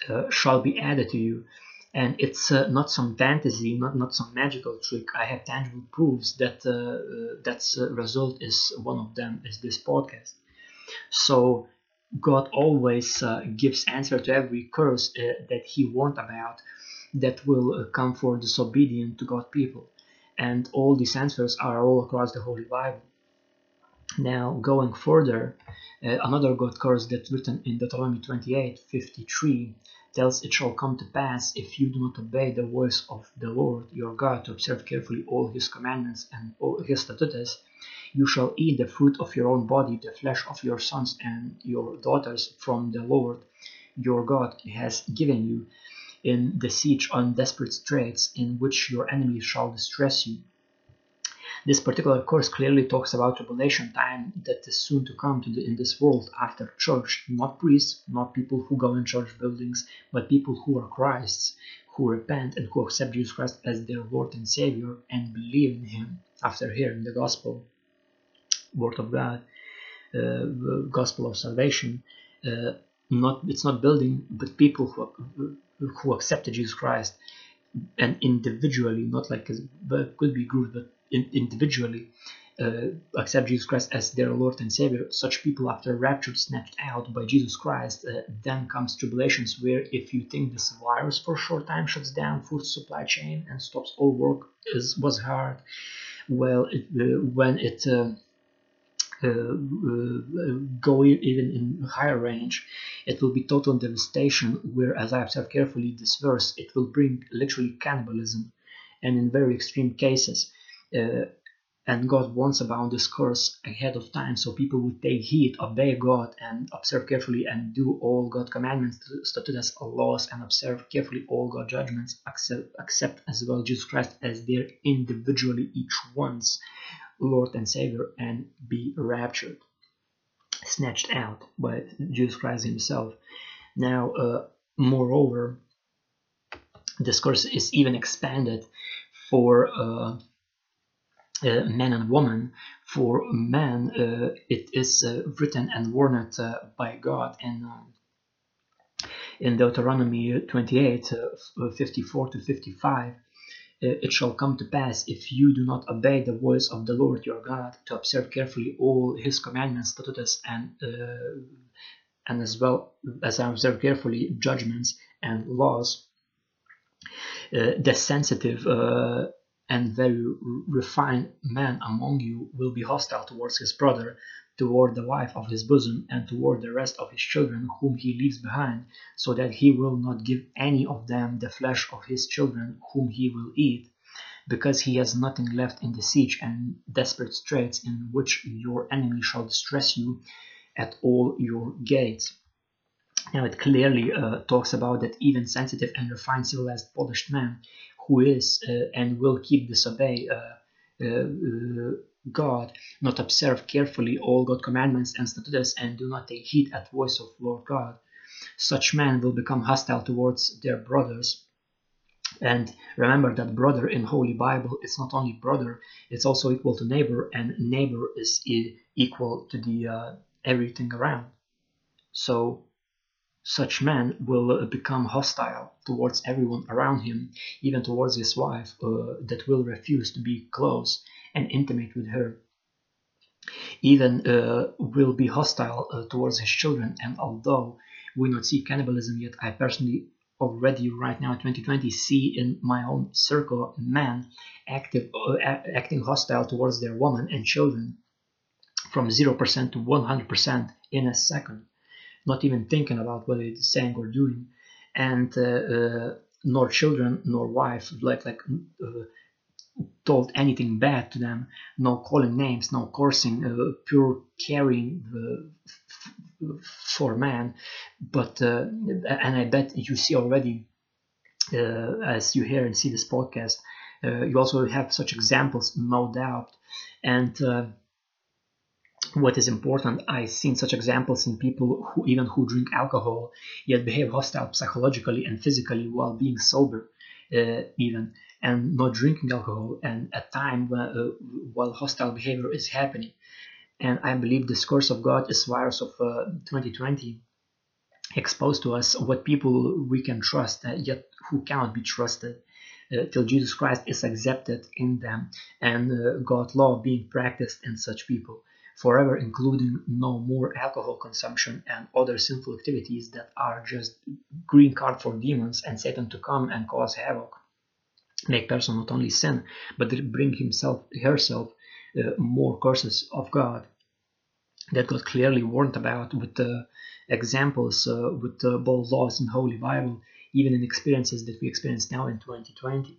uh, 0.09 0.31
shall 0.31 0.61
be 0.61 0.79
added 0.79 1.09
to 1.11 1.19
you. 1.19 1.45
And 1.93 2.17
it's 2.19 2.51
uh, 2.51 2.67
not 2.69 2.91
some 2.91 3.17
fantasy, 3.17 3.75
not, 3.75 3.97
not 3.97 4.15
some 4.15 4.33
magical 4.35 4.79
trick. 4.83 5.07
I 5.17 5.25
have 5.27 5.45
tangible 5.45 5.85
proofs 5.93 6.33
that 6.35 6.65
uh, 6.67 6.71
uh, 6.71 7.41
that's 7.45 7.79
result 7.79 8.43
is 8.43 8.73
one 8.83 8.99
of 8.99 9.15
them 9.15 9.43
is 9.45 9.61
this 9.61 9.81
podcast. 9.83 10.33
So 11.11 11.69
God 12.21 12.49
always 12.53 13.23
uh, 13.23 13.45
gives 13.57 13.85
answer 13.87 14.19
to 14.19 14.35
every 14.35 14.69
curse 14.73 15.13
that 15.13 15.63
He 15.65 15.87
warned 15.87 16.19
about 16.19 16.61
that 17.15 17.47
will 17.47 17.87
come 17.93 18.15
for 18.15 18.37
disobedient 18.37 19.19
to 19.19 19.25
God 19.25 19.53
people 19.53 19.89
and 20.39 20.69
all 20.73 20.97
these 20.97 21.17
answers 21.17 21.57
are 21.61 21.85
all 21.85 22.05
across 22.05 22.33
the 22.33 22.41
Holy 22.41 22.65
Bible. 22.65 23.03
Now, 24.19 24.53
going 24.61 24.93
further, 24.93 25.57
uh, 26.05 26.19
another 26.23 26.55
God 26.55 26.79
curse 26.79 27.07
that's 27.07 27.33
written 27.33 27.63
in 27.65 27.79
Deuteronomy 27.79 28.21
28 28.21 28.79
53 28.79 29.75
tells 30.15 30.45
it 30.45 30.53
shall 30.53 30.73
come 30.73 30.97
to 30.99 31.05
pass 31.07 31.53
if 31.57 31.81
you 31.81 31.89
do 31.89 31.99
not 31.99 32.19
obey 32.19 32.53
the 32.53 32.67
voice 32.67 33.05
of 33.09 33.29
the 33.37 33.49
Lord 33.49 33.87
your 33.93 34.15
God 34.15 34.45
to 34.45 34.53
observe 34.53 34.87
carefully 34.87 35.25
all 35.27 35.49
his 35.49 35.67
commandments 35.67 36.29
and 36.33 36.55
all 36.61 36.81
his 36.83 37.01
statutes, 37.01 37.59
you 38.13 38.27
shall 38.27 38.55
eat 38.57 38.79
the 38.79 38.87
fruit 38.87 39.19
of 39.19 39.35
your 39.35 39.49
own 39.49 39.67
body, 39.67 39.99
the 40.01 40.13
flesh 40.13 40.47
of 40.49 40.63
your 40.63 40.79
sons 40.79 41.19
and 41.21 41.57
your 41.65 41.97
daughters 41.97 42.55
from 42.59 42.93
the 42.93 43.03
Lord 43.03 43.45
your 43.97 44.25
God 44.25 44.61
has 44.73 45.03
given 45.03 45.47
you 45.49 45.67
in 46.25 46.59
the 46.59 46.71
siege 46.71 47.09
on 47.13 47.35
desperate 47.35 47.73
straits 47.73 48.33
in 48.35 48.59
which 48.59 48.91
your 48.91 49.09
enemies 49.11 49.45
shall 49.45 49.71
distress 49.71 50.27
you. 50.27 50.39
This 51.67 51.81
particular 51.81 52.23
course 52.23 52.49
clearly 52.49 52.85
talks 52.87 53.15
about 53.15 53.37
tribulation 53.37 53.93
time 53.93 54.33
that 54.45 54.67
is 54.67 54.81
soon 54.81 55.05
to 55.07 55.15
come 55.15 55.41
to 55.43 55.51
the, 55.51 55.65
in 55.65 55.77
this 55.77 56.01
world 56.01 56.31
after 56.41 56.75
church, 56.79 57.25
not 57.29 57.59
priests, 57.59 58.03
not 58.09 58.35
people 58.35 58.63
who 58.63 58.77
go 58.77 58.95
in 58.95 59.05
church 59.05 59.39
buildings, 59.39 59.87
but 60.13 60.29
people 60.29 60.63
who 60.63 60.79
are 60.79 60.89
Christ's, 60.89 61.57
who 61.95 62.11
repent 62.11 62.57
and 62.57 62.69
who 62.73 62.83
accept 62.83 63.13
Jesus 63.13 63.33
Christ 63.33 63.61
as 63.65 63.87
their 63.87 64.03
Lord 64.11 64.35
and 64.35 64.49
Savior 64.49 64.97
and 65.11 65.33
believe 65.33 65.77
in 65.77 65.87
Him 65.87 66.21
after 66.43 66.73
hearing 66.73 67.05
the 67.05 67.13
gospel, 67.13 67.65
Word 68.75 68.99
of 68.99 69.11
God, 69.13 69.43
uh, 70.15 70.45
gospel 70.91 71.27
of 71.27 71.37
salvation. 71.37 72.03
Uh, 72.47 72.73
not 73.11 73.43
it's 73.47 73.65
not 73.65 73.81
building, 73.81 74.27
but 74.31 74.57
people 74.57 74.87
who 74.87 75.57
who 75.97 76.15
accepted 76.15 76.55
Jesus 76.55 76.75
Christ 76.75 77.15
and 77.99 78.17
individually, 78.23 79.03
not 79.03 79.31
like 79.31 79.47
could 79.47 80.35
be 80.35 80.45
groups, 80.45 80.73
but 80.75 80.93
in, 81.11 81.29
individually 81.33 82.09
uh, 82.61 82.89
accept 83.17 83.49
Jesus 83.49 83.67
Christ 83.67 83.89
as 83.93 84.13
their 84.13 84.31
Lord 84.31 84.61
and 84.61 84.73
Savior, 84.73 85.11
such 85.11 85.43
people 85.43 85.71
after 85.71 85.97
rapture 85.97 86.35
snatched 86.35 86.77
out 86.81 87.13
by 87.13 87.25
Jesus 87.25 87.57
Christ, 87.57 88.05
uh, 88.05 88.23
then 88.43 88.69
comes 88.69 88.97
tribulations 88.97 89.59
where 89.61 89.85
if 89.91 90.15
you 90.15 90.23
think 90.23 90.53
this 90.53 90.73
virus 90.81 91.19
for 91.19 91.35
a 91.35 91.39
short 91.39 91.67
time 91.67 91.87
shuts 91.87 92.13
down 92.13 92.43
food 92.43 92.65
supply 92.65 93.05
chain 93.05 93.47
and 93.51 93.61
stops 93.61 93.95
all 93.99 94.13
work 94.13 94.49
is 94.67 94.97
was 94.97 95.21
hard, 95.21 95.59
well, 96.29 96.67
it, 96.71 96.87
uh, 96.99 97.21
when 97.21 97.59
it 97.59 97.87
uh, 97.87 98.13
go 99.23 101.05
even 101.05 101.51
in 101.51 101.89
higher 101.89 102.19
range, 102.19 102.67
it 103.07 103.23
will 103.23 103.33
be 103.33 103.45
total 103.45 103.79
devastation. 103.79 104.55
Where, 104.75 104.97
as 104.97 105.13
I 105.13 105.23
observe 105.23 105.51
carefully 105.51 105.97
this 105.99 106.17
verse, 106.17 106.55
it 106.57 106.75
will 106.75 106.87
bring 106.87 107.25
literally 107.33 107.77
cannibalism, 107.81 108.53
and 109.03 109.19
in 109.19 109.31
very 109.31 109.55
extreme 109.55 109.95
cases. 109.95 110.51
Uh, 110.97 111.27
and 111.87 112.09
God 112.09 112.35
warns 112.35 112.63
about 112.63 112.91
this 112.93 113.07
curse 113.07 113.59
ahead 113.67 113.97
of 113.97 114.11
time, 114.11 114.37
so 114.37 114.53
people 114.53 114.81
would 114.81 115.03
take 115.03 115.21
heed, 115.21 115.57
obey 115.61 115.95
God, 115.97 116.35
and 116.41 116.69
observe 116.73 117.07
carefully, 117.07 117.45
and 117.45 117.75
do 117.75 117.99
all 118.01 118.31
God 118.31 118.51
commandments, 118.51 118.99
statutes, 119.25 119.77
laws, 119.81 120.29
and 120.33 120.43
observe 120.43 120.89
carefully 120.89 121.27
all 121.29 121.49
God 121.49 121.69
judgments, 121.69 122.23
accept, 122.27 122.75
accept 122.79 123.21
as 123.29 123.45
well 123.47 123.63
Jesus 123.63 123.85
Christ 123.85 124.17
as 124.23 124.47
their 124.47 124.67
individually 124.83 125.71
each 125.75 125.95
one's 126.15 126.59
Lord 127.21 127.55
and 127.55 127.69
Savior 127.69 128.11
and 128.19 128.51
be 128.67 128.95
raptured, 128.97 129.59
snatched 130.65 131.15
out 131.15 131.43
by 131.59 131.85
Jesus 132.11 132.37
Christ 132.37 132.65
Himself. 132.65 133.15
Now, 133.77 134.13
uh, 134.13 134.47
moreover, 134.77 135.59
this 136.99 137.21
course 137.21 137.45
is 137.45 137.73
even 137.75 137.95
expanded 137.95 138.65
for 139.31 139.69
uh, 139.69 140.19
uh, 141.43 141.65
men 141.65 141.93
and 141.93 142.09
woman. 142.09 142.53
For 142.87 143.25
men, 143.33 143.91
uh, 143.91 144.35
it 144.49 144.71
is 144.73 145.05
uh, 145.05 145.23
written 145.41 145.71
and 145.75 145.93
warned 145.93 146.39
uh, 146.39 146.59
by 146.77 146.97
God 146.97 147.37
in 147.41 147.69
in 149.41 149.57
Deuteronomy 149.57 150.41
28, 150.41 151.13
54 151.77 152.29
to 152.31 152.41
55 152.41 153.15
it 153.85 154.13
shall 154.13 154.35
come 154.35 154.57
to 154.57 154.65
pass 154.65 155.05
if 155.09 155.33
you 155.33 155.55
do 155.55 155.65
not 155.65 155.89
obey 155.89 156.23
the 156.23 156.37
voice 156.37 156.69
of 156.71 156.87
the 156.87 156.95
Lord 156.95 157.27
your 157.27 157.41
God 157.43 157.77
to 157.87 157.97
observe 157.97 158.31
carefully 158.31 158.77
all 158.79 159.17
his 159.17 159.39
commandments, 159.39 159.91
statutes, 159.91 160.41
and 160.45 160.71
uh, 160.83 161.41
and 162.27 162.43
as 162.43 162.59
well 162.59 162.95
as 163.23 163.39
I 163.41 163.51
observe 163.51 163.81
carefully 163.81 164.35
judgments 164.39 164.97
and 165.23 165.47
laws. 165.47 166.07
Uh, 167.53 167.73
the 167.79 167.95
sensitive 167.95 168.67
uh, 168.67 169.27
and 169.69 169.93
very 169.93 170.25
refined 170.67 171.33
man 171.43 171.81
among 171.87 172.21
you 172.21 172.51
will 172.55 172.73
be 172.73 172.83
hostile 172.83 173.25
towards 173.25 173.59
his 173.59 173.73
brother, 173.73 174.17
toward 174.57 174.95
the 174.95 175.07
wife 175.07 175.37
of 175.37 175.49
his 175.49 175.65
bosom, 175.65 176.07
and 176.11 176.29
toward 176.29 176.61
the 176.61 176.73
rest 176.73 176.97
of 176.99 177.11
his 177.11 177.21
children 177.21 177.69
whom 177.81 177.97
he 177.97 178.19
leaves 178.19 178.39
behind, 178.39 178.87
so 179.17 179.35
that 179.35 179.55
he 179.55 179.71
will 179.71 179.97
not 179.97 180.25
give 180.25 180.45
any 180.57 180.87
of 180.87 181.07
them 181.07 181.39
the 181.39 181.51
flesh 181.51 181.89
of 181.93 182.05
his 182.05 182.27
children 182.27 182.79
whom 182.93 183.09
he 183.11 183.29
will 183.31 183.53
eat, 183.57 183.89
because 184.49 184.81
he 184.81 184.97
has 184.97 185.15
nothing 185.15 185.47
left 185.53 185.83
in 185.83 185.93
the 185.93 186.03
siege 186.03 186.39
and 186.43 186.77
desperate 186.93 187.35
straits 187.35 187.85
in 187.85 188.09
which 188.13 188.45
your 188.45 188.87
enemy 188.93 189.23
shall 189.23 189.45
distress 189.45 189.97
you 189.97 190.21
at 190.77 190.95
all 191.03 191.37
your 191.39 191.75
gates. 191.85 192.35
Now 193.33 193.45
it 193.45 193.59
clearly 193.59 194.13
uh, 194.13 194.41
talks 194.49 194.73
about 194.73 195.01
that 195.01 195.17
even 195.21 195.47
sensitive 195.47 195.91
and 195.97 196.11
refined, 196.11 196.47
civilized, 196.47 196.95
polished 196.95 197.31
man 197.33 197.61
who 198.07 198.21
is 198.21 198.61
uh, 198.69 198.91
and 198.95 199.19
will 199.19 199.39
keep 199.41 199.69
disobey 199.69 200.29
uh, 200.29 200.55
God, 201.01 202.73
not 203.03 203.19
observe 203.19 203.67
carefully 203.67 204.19
all 204.19 204.45
God's 204.45 204.63
commandments 204.63 205.19
and 205.19 205.29
statutes, 205.29 205.75
and 205.79 205.99
do 205.99 206.09
not 206.09 206.29
take 206.29 206.45
heed 206.45 206.73
at 206.73 206.91
voice 206.91 207.19
of 207.21 207.29
Lord 207.41 207.65
God, 207.67 207.99
such 208.57 208.95
men 208.95 209.21
will 209.21 209.33
become 209.33 209.63
hostile 209.63 210.03
towards 210.03 210.61
their 210.61 210.77
brothers. 210.77 211.45
And 212.41 212.75
remember 212.97 213.35
that 213.35 213.55
brother 213.55 213.87
in 213.87 214.05
Holy 214.05 214.35
Bible 214.35 214.79
is 214.83 214.99
not 214.99 215.15
only 215.15 215.33
brother, 215.33 215.81
it's 216.11 216.25
also 216.25 216.51
equal 216.51 216.77
to 216.77 216.85
neighbor, 216.85 217.31
and 217.33 217.59
neighbor 217.59 218.11
is 218.17 218.43
equal 218.97 219.47
to 219.51 219.59
the 219.59 219.89
uh, 219.89 220.17
everything 220.45 220.93
around. 220.93 221.27
So 222.13 222.67
such 223.45 223.83
man 223.83 224.17
will 224.21 224.51
uh, 224.51 224.65
become 224.65 225.05
hostile 225.05 225.75
towards 225.85 226.23
everyone 226.25 226.65
around 226.71 227.01
him, 227.01 227.31
even 227.61 227.83
towards 227.83 228.17
his 228.17 228.35
wife, 228.35 228.73
uh, 228.83 229.15
that 229.21 229.45
will 229.47 229.63
refuse 229.63 230.13
to 230.13 230.21
be 230.21 230.49
close 230.51 231.05
and 231.35 231.51
intimate 231.51 231.95
with 231.95 232.09
her. 232.09 232.41
Even 233.83 234.27
uh, 234.27 234.73
will 234.79 235.13
be 235.13 235.27
hostile 235.27 235.87
uh, 235.93 236.07
towards 236.07 236.39
his 236.39 236.49
children, 236.49 236.95
and 237.03 237.19
although 237.19 237.79
we 238.17 238.31
not 238.31 238.47
see 238.47 238.63
cannibalism 238.63 239.21
yet, 239.21 239.35
I 239.43 239.51
personally 239.51 240.07
already 240.41 240.89
right 240.89 241.21
now 241.21 241.33
in 241.33 241.39
2020 241.39 241.91
see 241.91 242.39
in 242.39 242.59
my 242.63 242.83
own 242.85 243.11
circle 243.13 243.75
men 243.77 244.31
active, 244.67 245.11
uh, 245.15 245.37
acting 245.39 246.01
hostile 246.01 246.47
towards 246.47 246.81
their 246.81 246.97
women 246.97 247.29
and 247.31 247.45
children 247.45 247.99
from 248.91 249.09
0% 249.09 249.73
to 249.73 249.79
100% 249.79 250.71
in 250.93 251.07
a 251.07 251.15
second 251.15 251.67
not 252.27 252.45
even 252.45 252.67
thinking 252.67 252.99
about 252.99 253.29
what 253.29 253.41
it 253.41 253.53
is 253.53 253.73
saying 253.73 253.95
or 253.97 254.07
doing, 254.07 254.47
and 254.95 255.37
uh, 255.37 255.43
uh, 255.43 256.15
nor 256.45 256.69
children 256.69 257.23
nor 257.25 257.47
wife 257.47 257.91
like 258.03 258.25
like 258.25 258.41
uh, 258.83 259.05
told 260.05 260.31
anything 260.35 260.79
bad 260.79 261.11
to 261.13 261.19
them, 261.19 261.49
no 261.79 261.97
calling 261.97 262.37
names, 262.37 262.73
no 262.73 262.91
cursing, 262.95 263.45
uh, 263.45 263.73
pure 263.87 264.23
caring 264.47 265.03
uh, 265.15 266.53
for 266.87 267.17
man. 267.17 267.55
But 268.01 268.41
uh, 268.43 268.67
and 269.09 269.37
I 269.37 269.45
bet 269.47 269.77
you 269.77 269.97
see 269.97 270.15
already 270.15 270.67
as 271.53 272.35
you 272.35 272.45
hear 272.45 272.65
and 272.65 272.77
see 272.77 272.91
this 272.91 273.09
podcast, 273.09 273.55
you 274.03 274.39
also 274.39 274.67
have 274.67 274.93
such 274.93 275.13
examples, 275.13 275.77
no 275.77 276.13
doubt, 276.13 276.51
and 277.03 277.39
what 279.17 279.39
is 279.39 279.49
important. 279.49 280.03
I've 280.09 280.31
seen 280.31 280.57
such 280.57 280.73
examples 280.73 281.27
in 281.27 281.39
people 281.39 281.93
who 281.95 282.07
even 282.07 282.27
who 282.27 282.47
drink 282.47 282.69
alcohol 282.73 283.33
yet 283.67 283.85
behave 283.85 284.11
hostile 284.11 284.53
psychologically 284.53 285.25
and 285.25 285.41
physically 285.41 285.89
while 285.89 286.15
being 286.15 286.39
sober 286.39 286.91
uh, 287.33 287.63
even 287.79 288.15
and 288.43 288.77
not 288.77 288.95
drinking 288.95 289.33
alcohol 289.33 289.79
and 289.83 290.11
at 290.13 290.33
time 290.33 290.69
when, 290.69 290.81
uh, 290.81 291.11
while 291.55 291.73
hostile 291.73 292.13
behavior 292.13 292.53
is 292.53 292.69
happening. 292.69 293.13
And 293.81 293.99
i 294.03 294.15
believe 294.15 294.47
this 294.47 294.65
curse 294.65 294.91
of 294.91 295.03
god 295.03 295.31
is 295.31 295.45
virus 295.45 295.81
of 295.81 295.93
uh, 296.01 296.27
2020 296.49 297.21
exposed 298.17 298.63
to 298.63 298.75
us 298.75 298.99
what 298.99 299.25
people 299.25 299.85
we 299.89 300.03
can 300.03 300.21
trust 300.21 300.65
uh, 300.65 300.75
yet 300.75 301.07
who 301.31 301.43
cannot 301.43 301.75
be 301.75 301.83
trusted 301.83 302.37
uh, 302.93 303.05
till 303.13 303.25
jesus 303.25 303.53
christ 303.55 303.83
is 303.87 304.05
accepted 304.05 304.67
in 304.77 305.01
them 305.01 305.31
and 305.61 305.91
uh, 305.91 306.19
god 306.19 306.55
law 306.55 306.77
being 306.77 307.09
practiced 307.09 307.59
in 307.65 307.77
such 307.77 308.07
people 308.07 308.43
forever 308.77 309.17
including 309.17 309.83
no 309.87 310.19
more 310.19 310.57
alcohol 310.57 310.97
consumption 310.97 311.63
and 311.67 311.87
other 311.95 312.19
sinful 312.19 312.55
activities 312.59 313.11
that 313.11 313.31
are 313.37 313.65
just 313.67 313.97
green 314.47 314.75
card 314.75 315.01
for 315.01 315.15
demons 315.17 315.63
and 315.65 315.81
Satan 315.81 316.09
to 316.11 316.19
come 316.19 316.51
and 316.51 316.69
cause 316.69 316.95
havoc. 316.95 317.33
Make 318.29 318.49
person 318.49 318.77
not 318.77 318.91
only 318.91 319.11
sin, 319.11 319.45
but 319.79 319.91
bring 320.11 320.35
himself 320.35 320.85
herself 321.03 321.53
uh, 321.99 322.11
more 322.19 322.59
curses 322.59 323.09
of 323.13 323.31
God 323.31 323.67
that 324.73 324.87
God 324.87 325.05
clearly 325.05 325.43
warned 325.43 325.77
about 325.77 326.15
with 326.15 326.35
the 326.35 326.67
examples 327.09 327.87
uh, 327.87 328.11
with 328.21 328.39
the 328.41 328.59
bold 328.59 328.91
laws 328.91 329.21
in 329.21 329.27
Holy 329.27 329.57
Bible, 329.57 330.01
even 330.33 330.55
in 330.55 330.63
experiences 330.63 331.27
that 331.27 331.39
we 331.41 331.49
experience 331.49 331.91
now 331.91 332.07
in 332.07 332.19
2020. 332.19 332.99